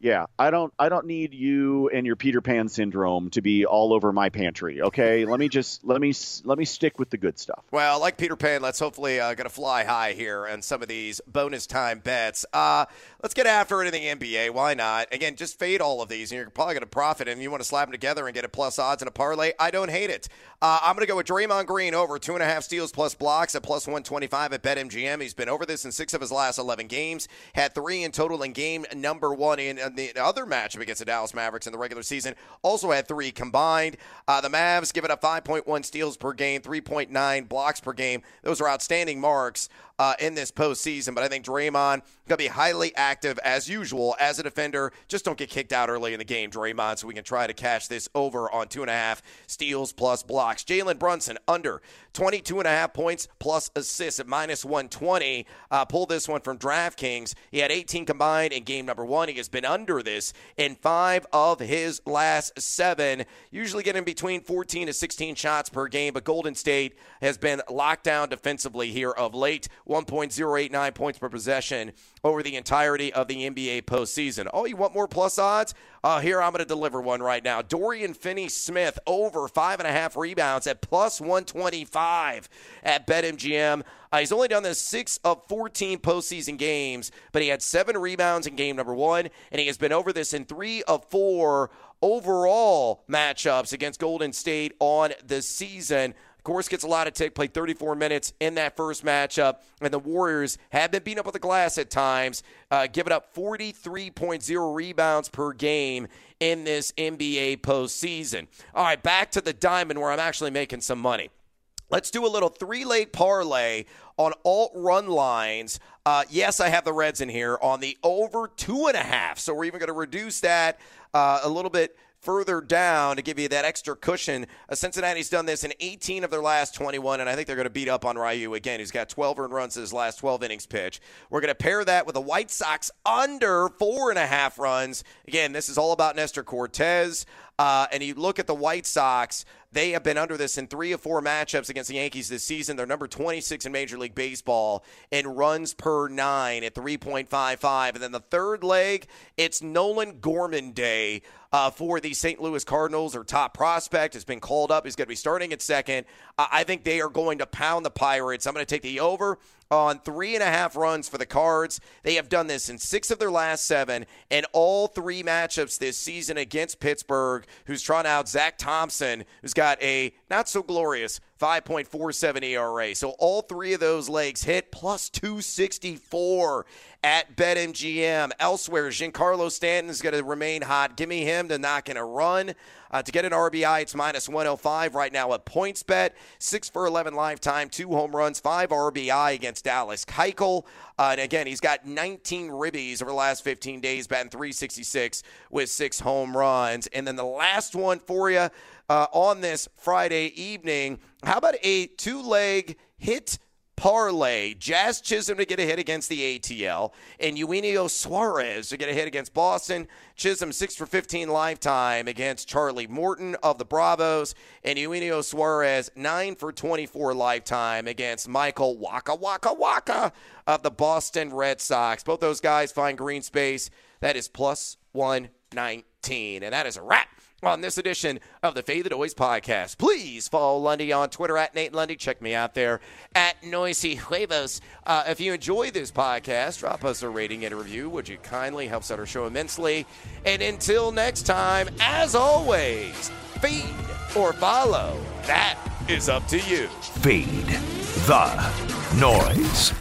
Yeah, 0.00 0.26
I 0.38 0.50
don't. 0.52 0.72
I 0.78 0.88
don't 0.88 1.06
need 1.06 1.34
you 1.34 1.88
and 1.88 2.06
your 2.06 2.14
Peter 2.14 2.40
Pan 2.40 2.68
syndrome 2.68 3.30
to 3.30 3.42
be 3.42 3.66
all 3.66 3.92
over 3.92 4.12
my 4.12 4.28
pantry. 4.28 4.80
Okay, 4.80 5.24
let 5.26 5.40
me 5.40 5.48
just 5.48 5.84
let 5.84 6.00
me 6.00 6.14
let 6.44 6.56
me 6.56 6.64
stick 6.64 7.00
with 7.00 7.10
the 7.10 7.16
good 7.16 7.36
stuff. 7.36 7.64
Well, 7.72 7.98
like 8.00 8.16
Peter 8.16 8.36
Pan, 8.36 8.62
let's 8.62 8.78
hopefully 8.78 9.18
uh, 9.18 9.34
to 9.34 9.48
fly 9.48 9.82
high 9.82 10.12
here 10.12 10.46
on 10.46 10.62
some 10.62 10.82
of 10.82 10.88
these 10.88 11.20
bonus 11.26 11.66
time 11.66 11.98
bets. 11.98 12.46
Uh, 12.52 12.84
let's 13.22 13.34
get 13.34 13.46
after 13.46 13.82
it 13.82 13.92
in 13.92 14.18
the 14.18 14.26
NBA. 14.26 14.50
Why 14.50 14.74
not? 14.74 15.12
Again, 15.12 15.36
just 15.36 15.58
fade 15.58 15.80
all 15.80 16.00
of 16.00 16.08
these, 16.08 16.30
and 16.30 16.38
you're 16.38 16.50
probably 16.50 16.74
going 16.74 16.82
to 16.82 16.86
profit. 16.86 17.28
And 17.28 17.42
you 17.42 17.50
want 17.50 17.62
to 17.62 17.68
slap 17.68 17.86
them 17.86 17.92
together 17.92 18.26
and 18.26 18.34
get 18.34 18.44
a 18.44 18.48
plus 18.48 18.78
odds 18.78 19.02
and 19.02 19.08
a 19.08 19.12
parlay. 19.12 19.52
I 19.58 19.70
don't 19.70 19.90
hate 19.90 20.10
it. 20.10 20.28
Uh, 20.60 20.80
I'm 20.82 20.94
going 20.94 21.06
to 21.06 21.10
go 21.10 21.16
with 21.16 21.26
Draymond 21.26 21.66
Green 21.66 21.94
over 21.94 22.18
two 22.18 22.34
and 22.34 22.42
a 22.42 22.46
half 22.46 22.64
steals 22.64 22.92
plus 22.92 23.14
blocks 23.14 23.54
at 23.54 23.62
plus 23.62 23.86
125 23.86 24.52
at 24.52 24.62
BetMGM. 24.62 25.20
He's 25.20 25.34
been 25.34 25.48
over 25.48 25.64
this 25.64 25.84
in 25.84 25.92
six 25.92 26.14
of 26.14 26.20
his 26.20 26.32
last 26.32 26.58
11 26.58 26.86
games. 26.88 27.28
Had 27.54 27.74
three 27.74 28.02
in 28.02 28.12
total 28.12 28.42
in 28.42 28.52
game 28.52 28.84
number 28.94 29.32
one 29.32 29.58
in 29.58 29.78
uh, 29.78 29.90
the 29.94 30.12
other 30.20 30.44
matchup 30.46 30.80
against 30.80 31.00
the 31.00 31.04
Dallas 31.04 31.34
Mavericks 31.34 31.66
in 31.66 31.72
the 31.72 31.78
regular 31.78 32.02
season. 32.02 32.34
Also 32.62 32.90
had 32.90 33.06
three 33.06 33.30
combined. 33.30 33.96
Uh, 34.26 34.40
the 34.40 34.48
Mavs 34.48 34.92
give 34.92 35.04
it 35.04 35.10
up 35.10 35.22
5.1 35.22 35.84
steals 35.84 36.16
per 36.16 36.32
game, 36.32 36.60
3.9 36.60 37.48
blocks 37.48 37.80
per 37.80 37.92
game. 37.92 38.22
Those 38.42 38.60
are 38.60 38.68
outstanding 38.68 39.20
marks 39.20 39.68
uh, 39.98 40.14
in 40.20 40.34
this 40.34 40.50
postseason. 40.50 41.14
But 41.14 41.24
I 41.24 41.28
think 41.28 41.44
Draymond 41.44 42.02
going 42.28 42.36
to 42.38 42.44
be 42.44 42.48
highly 42.48 42.94
active 42.94 43.38
as 43.38 43.68
usual 43.68 44.14
as 44.20 44.38
a 44.38 44.42
defender. 44.42 44.92
Just 45.08 45.24
don't 45.24 45.38
get 45.38 45.48
kicked 45.48 45.72
out 45.72 45.88
early 45.88 46.12
in 46.12 46.18
the 46.18 46.24
game, 46.24 46.50
Draymond, 46.50 46.98
so 46.98 47.08
we 47.08 47.14
can 47.14 47.24
try 47.24 47.46
to 47.46 47.54
cash 47.54 47.88
this 47.88 48.08
over 48.14 48.52
on 48.52 48.68
two 48.68 48.82
and 48.82 48.90
a 48.90 48.94
half 48.94 49.22
steals 49.46 49.92
plus 49.92 50.22
blocks. 50.22 50.62
Jalen 50.62 50.98
Brunson 50.98 51.38
under 51.48 51.80
22 52.12 52.58
and 52.58 52.66
a 52.66 52.70
half 52.70 52.92
points 52.92 53.28
plus 53.38 53.70
assists 53.74 54.20
at 54.20 54.26
minus 54.26 54.64
120. 54.64 55.46
Uh, 55.70 55.84
pull 55.84 56.04
this 56.06 56.28
one 56.28 56.40
from 56.40 56.58
DraftKings. 56.58 57.34
He 57.50 57.58
had 57.58 57.72
18 57.72 58.04
combined 58.04 58.52
in 58.52 58.64
game 58.64 58.86
number 58.86 59.04
one. 59.04 59.28
He 59.28 59.36
has 59.36 59.48
been 59.48 59.64
under 59.64 60.02
this 60.02 60.32
in 60.56 60.74
five 60.74 61.26
of 61.32 61.60
his 61.60 62.02
last 62.06 62.60
seven, 62.60 63.24
usually 63.50 63.82
getting 63.82 64.04
between 64.04 64.42
14 64.42 64.88
to 64.88 64.92
16 64.92 65.34
shots 65.34 65.70
per 65.70 65.88
game. 65.88 66.12
But 66.12 66.24
Golden 66.24 66.54
State 66.54 66.96
has 67.22 67.38
been 67.38 67.62
locked 67.70 68.04
down 68.04 68.28
defensively 68.28 68.90
here 68.90 69.10
of 69.10 69.34
late. 69.34 69.68
1.089 69.88 70.94
points 70.94 71.18
per 71.18 71.28
possession 71.28 71.92
over 72.22 72.42
the 72.42 72.56
entirety 72.56 73.12
of 73.12 73.28
the 73.28 73.48
NBA 73.48 73.82
postseason. 73.82 74.48
Oh, 74.52 74.64
you 74.66 74.76
want 74.76 74.94
more 74.94 75.08
plus 75.08 75.38
odds? 75.38 75.74
Uh, 76.04 76.20
here, 76.20 76.40
I'm 76.40 76.52
going 76.52 76.60
to 76.60 76.64
deliver 76.64 77.00
one 77.00 77.22
right 77.22 77.42
now. 77.42 77.62
Dorian 77.62 78.14
Finney 78.14 78.48
Smith 78.48 78.98
over 79.06 79.48
five 79.48 79.80
and 79.80 79.88
a 79.88 79.92
half 79.92 80.16
rebounds 80.16 80.66
at 80.66 80.80
plus 80.80 81.20
125 81.20 82.48
at 82.84 83.06
BetMGM. 83.06 83.82
Uh, 84.10 84.18
he's 84.18 84.32
only 84.32 84.48
done 84.48 84.62
this 84.62 84.80
six 84.80 85.18
of 85.24 85.42
14 85.48 85.98
postseason 85.98 86.56
games, 86.56 87.10
but 87.32 87.42
he 87.42 87.48
had 87.48 87.62
seven 87.62 87.96
rebounds 87.96 88.46
in 88.46 88.56
game 88.56 88.76
number 88.76 88.94
one, 88.94 89.28
and 89.50 89.60
he 89.60 89.66
has 89.66 89.76
been 89.76 89.92
over 89.92 90.12
this 90.12 90.32
in 90.32 90.44
three 90.44 90.82
of 90.84 91.04
four 91.06 91.70
overall 92.00 93.04
matchups 93.08 93.72
against 93.72 94.00
Golden 94.00 94.32
State 94.32 94.74
on 94.78 95.12
the 95.26 95.42
season. 95.42 96.14
Course, 96.48 96.66
gets 96.66 96.82
a 96.82 96.88
lot 96.88 97.06
of 97.06 97.12
tick, 97.12 97.34
played 97.34 97.52
34 97.52 97.94
minutes 97.94 98.32
in 98.40 98.54
that 98.54 98.74
first 98.74 99.04
matchup, 99.04 99.56
and 99.82 99.92
the 99.92 99.98
Warriors 99.98 100.56
have 100.70 100.90
been 100.90 101.02
beaten 101.02 101.20
up 101.20 101.26
with 101.26 101.34
the 101.34 101.38
glass 101.38 101.76
at 101.76 101.90
times, 101.90 102.42
uh, 102.70 102.86
giving 102.90 103.12
up 103.12 103.34
43.0 103.34 104.74
rebounds 104.74 105.28
per 105.28 105.52
game 105.52 106.08
in 106.40 106.64
this 106.64 106.92
NBA 106.92 107.58
postseason. 107.60 108.46
All 108.74 108.84
right, 108.84 109.02
back 109.02 109.30
to 109.32 109.42
the 109.42 109.52
diamond 109.52 110.00
where 110.00 110.10
I'm 110.10 110.18
actually 110.18 110.50
making 110.50 110.80
some 110.80 110.98
money. 110.98 111.28
Let's 111.90 112.10
do 112.10 112.26
a 112.26 112.28
little 112.28 112.48
three 112.48 112.84
leg 112.84 113.12
parlay 113.12 113.84
on 114.16 114.32
alt 114.44 114.72
run 114.74 115.08
lines. 115.08 115.80
Uh, 116.06 116.24
yes, 116.30 116.60
I 116.60 116.70
have 116.70 116.84
the 116.84 116.92
Reds 116.92 117.20
in 117.20 117.28
here 117.28 117.58
on 117.60 117.80
the 117.80 117.98
over 118.02 118.48
two 118.56 118.86
and 118.86 118.96
a 118.96 119.02
half. 119.02 119.38
So 119.38 119.54
we're 119.54 119.64
even 119.64 119.80
going 119.80 119.88
to 119.88 119.92
reduce 119.92 120.40
that 120.40 120.80
uh, 121.12 121.40
a 121.42 121.48
little 121.48 121.70
bit 121.70 121.96
further 122.20 122.60
down 122.60 123.16
to 123.16 123.22
give 123.22 123.38
you 123.38 123.48
that 123.48 123.64
extra 123.64 123.96
cushion. 123.96 124.46
Uh, 124.68 124.74
Cincinnati's 124.74 125.30
done 125.30 125.46
this 125.46 125.64
in 125.64 125.72
18 125.80 126.24
of 126.24 126.30
their 126.30 126.42
last 126.42 126.74
21, 126.74 127.20
and 127.20 127.28
I 127.28 127.34
think 127.34 127.46
they're 127.46 127.56
going 127.56 127.64
to 127.64 127.70
beat 127.70 127.88
up 127.88 128.04
on 128.04 128.16
Ryu 128.16 128.54
again, 128.54 128.80
who's 128.80 128.90
got 128.90 129.08
12 129.08 129.38
earned 129.38 129.52
runs 129.52 129.76
in 129.76 129.82
his 129.82 129.92
last 129.92 130.18
12 130.18 130.42
innings 130.42 130.66
pitch. 130.66 131.00
We're 131.30 131.40
going 131.40 131.48
to 131.48 131.54
pair 131.54 131.84
that 131.84 132.06
with 132.06 132.14
the 132.14 132.20
White 132.20 132.50
Sox 132.50 132.90
under 133.06 133.68
four 133.68 134.10
and 134.10 134.18
a 134.18 134.26
half 134.26 134.58
runs. 134.58 135.04
Again, 135.26 135.52
this 135.52 135.68
is 135.68 135.78
all 135.78 135.92
about 135.92 136.16
Nestor 136.16 136.42
Cortes. 136.42 137.26
Uh, 137.58 137.88
and 137.90 138.04
you 138.04 138.14
look 138.14 138.38
at 138.38 138.46
the 138.46 138.54
White 138.54 138.86
Sox, 138.86 139.44
they 139.72 139.90
have 139.90 140.04
been 140.04 140.16
under 140.16 140.36
this 140.36 140.58
in 140.58 140.68
three 140.68 140.92
or 140.92 140.98
four 140.98 141.20
matchups 141.20 141.68
against 141.68 141.90
the 141.90 141.96
Yankees 141.96 142.28
this 142.28 142.44
season. 142.44 142.76
They're 142.76 142.86
number 142.86 143.08
26 143.08 143.66
in 143.66 143.72
Major 143.72 143.98
League 143.98 144.14
Baseball 144.14 144.84
in 145.10 145.26
runs 145.26 145.74
per 145.74 146.08
nine 146.08 146.62
at 146.62 146.74
3.55. 146.74 147.94
And 147.94 148.02
then 148.02 148.12
the 148.12 148.20
third 148.20 148.62
leg, 148.62 149.06
it's 149.36 149.60
Nolan 149.60 150.20
Gorman 150.20 150.70
Day 150.70 151.22
uh, 151.52 151.70
for 151.70 152.00
the 152.00 152.14
St. 152.14 152.40
Louis 152.40 152.64
Cardinals. 152.64 153.12
Their 153.12 153.24
top 153.24 153.54
prospect 153.54 154.14
has 154.14 154.24
been 154.24 154.40
called 154.40 154.70
up. 154.70 154.84
He's 154.84 154.96
going 154.96 155.06
to 155.06 155.08
be 155.08 155.14
starting 155.14 155.52
at 155.52 155.62
second. 155.62 156.06
I 156.38 156.64
think 156.64 156.84
they 156.84 157.00
are 157.00 157.08
going 157.08 157.38
to 157.38 157.46
pound 157.46 157.84
the 157.84 157.90
Pirates. 157.90 158.46
I'm 158.46 158.54
going 158.54 158.64
to 158.64 158.74
take 158.74 158.82
the 158.82 159.00
over 159.00 159.38
on 159.70 159.98
three 160.00 160.34
and 160.34 160.42
a 160.42 160.46
half 160.46 160.76
runs 160.76 161.08
for 161.08 161.18
the 161.18 161.26
Cards. 161.26 161.80
They 162.02 162.14
have 162.14 162.28
done 162.28 162.46
this 162.46 162.68
in 162.68 162.78
six 162.78 163.10
of 163.10 163.18
their 163.18 163.30
last 163.30 163.66
seven, 163.66 164.06
and 164.30 164.46
all 164.52 164.86
three 164.86 165.22
matchups 165.22 165.78
this 165.78 165.98
season 165.98 166.36
against 166.38 166.80
Pittsburgh, 166.80 167.44
who's 167.66 167.82
drawn 167.82 168.06
out 168.06 168.28
Zach 168.28 168.56
Thompson, 168.58 169.24
who's 169.42 169.54
got 169.54 169.82
a 169.82 170.14
not 170.30 170.48
so 170.48 170.62
glorious 170.62 171.20
5.47 171.38 172.42
ERA. 172.44 172.94
So 172.94 173.10
all 173.18 173.42
three 173.42 173.72
of 173.72 173.80
those 173.80 174.08
legs 174.08 174.44
hit 174.44 174.72
plus 174.72 175.08
264 175.08 176.66
at 177.04 177.36
BetMGM. 177.36 178.32
Elsewhere, 178.40 178.88
Giancarlo 178.88 179.50
Stanton 179.50 179.90
is 179.90 180.02
going 180.02 180.14
to 180.14 180.24
remain 180.24 180.62
hot. 180.62 180.96
Give 180.96 181.08
me 181.08 181.22
him 181.22 181.48
to 181.48 181.58
knock 181.58 181.88
in 181.88 181.96
a 181.96 182.04
run. 182.04 182.54
Uh, 182.90 183.02
to 183.02 183.12
get 183.12 183.24
an 183.24 183.32
RBI, 183.32 183.82
it's 183.82 183.94
minus 183.94 184.28
105 184.28 184.94
right 184.94 185.12
now 185.12 185.32
at 185.34 185.44
PointsBet. 185.44 186.10
6 186.38 186.70
for 186.70 186.86
11 186.86 187.14
lifetime, 187.14 187.68
two 187.68 187.90
home 187.90 188.16
runs, 188.16 188.40
five 188.40 188.70
RBI 188.70 189.34
against 189.34 189.64
Dallas 189.64 190.04
Keuchel. 190.04 190.64
Uh, 190.98 191.10
and 191.12 191.20
again, 191.20 191.46
he's 191.46 191.60
got 191.60 191.86
19 191.86 192.48
ribbies 192.48 193.02
over 193.02 193.10
the 193.10 193.16
last 193.16 193.44
15 193.44 193.80
days, 193.80 194.06
batting 194.06 194.30
366 194.30 195.22
with 195.50 195.68
six 195.68 196.00
home 196.00 196.36
runs. 196.36 196.86
And 196.88 197.06
then 197.06 197.16
the 197.16 197.24
last 197.24 197.76
one 197.76 197.98
for 198.00 198.30
you 198.30 198.48
uh, 198.88 199.06
on 199.12 199.40
this 199.40 199.68
Friday 199.76 200.26
evening. 200.40 200.98
How 201.22 201.38
about 201.38 201.56
a 201.62 201.86
two 201.86 202.22
leg 202.22 202.76
hit? 202.96 203.38
parlay. 203.78 204.54
Jazz 204.54 205.00
Chisholm 205.00 205.38
to 205.38 205.44
get 205.44 205.60
a 205.60 205.62
hit 205.62 205.78
against 205.78 206.08
the 206.08 206.38
ATL, 206.38 206.92
and 207.20 207.38
Eugenio 207.38 207.86
Suarez 207.86 208.70
to 208.70 208.76
get 208.76 208.88
a 208.88 208.92
hit 208.92 209.06
against 209.06 209.32
Boston. 209.32 209.86
Chisholm 210.16 210.50
6 210.50 210.74
for 210.74 210.84
15 210.84 211.28
lifetime 211.28 212.08
against 212.08 212.48
Charlie 212.48 212.88
Morton 212.88 213.36
of 213.36 213.56
the 213.56 213.64
Bravos, 213.64 214.34
and 214.64 214.76
Eugenio 214.78 215.22
Suarez 215.22 215.90
9 215.94 216.34
for 216.34 216.52
24 216.52 217.14
lifetime 217.14 217.86
against 217.86 218.28
Michael 218.28 218.76
Waka 218.76 219.14
Waka 219.14 219.54
Waka 219.54 220.12
of 220.48 220.64
the 220.64 220.72
Boston 220.72 221.32
Red 221.32 221.60
Sox. 221.60 222.02
Both 222.02 222.18
those 222.18 222.40
guys 222.40 222.72
find 222.72 222.98
green 222.98 223.22
space. 223.22 223.70
That 224.00 224.16
is 224.16 224.26
plus 224.26 224.76
119. 224.90 226.42
And 226.42 226.52
that 226.52 226.66
is 226.66 226.76
a 226.76 226.82
wrap 226.82 227.08
on 227.42 227.60
this 227.60 227.78
edition 227.78 228.20
of 228.42 228.54
the 228.54 228.62
Fade 228.62 228.84
the 228.84 228.90
Noise 228.90 229.14
podcast. 229.14 229.78
Please 229.78 230.28
follow 230.28 230.58
Lundy 230.58 230.92
on 230.92 231.10
Twitter 231.10 231.36
at 231.36 231.54
Nate 231.54 231.72
Lundy. 231.72 231.96
Check 231.96 232.20
me 232.20 232.34
out 232.34 232.54
there 232.54 232.80
at 233.14 233.42
Noisy 233.44 233.94
Huevos. 233.94 234.60
Uh, 234.84 235.04
if 235.06 235.20
you 235.20 235.32
enjoy 235.32 235.70
this 235.70 235.90
podcast, 235.90 236.60
drop 236.60 236.84
us 236.84 237.02
a 237.02 237.08
rating 237.08 237.44
and 237.44 237.54
a 237.54 237.56
review. 237.56 237.88
Would 237.90 238.08
you 238.08 238.18
kindly? 238.18 238.66
Helps 238.66 238.90
out 238.90 238.98
our 238.98 239.06
show 239.06 239.26
immensely. 239.26 239.86
And 240.24 240.42
until 240.42 240.90
next 240.92 241.22
time, 241.22 241.68
as 241.80 242.14
always, 242.14 243.10
feed 243.40 243.64
or 244.16 244.32
follow. 244.32 244.98
That 245.22 245.58
is 245.88 246.08
up 246.08 246.26
to 246.28 246.38
you. 246.38 246.66
Fade 247.00 247.46
the 248.06 248.98
noise. 248.98 249.72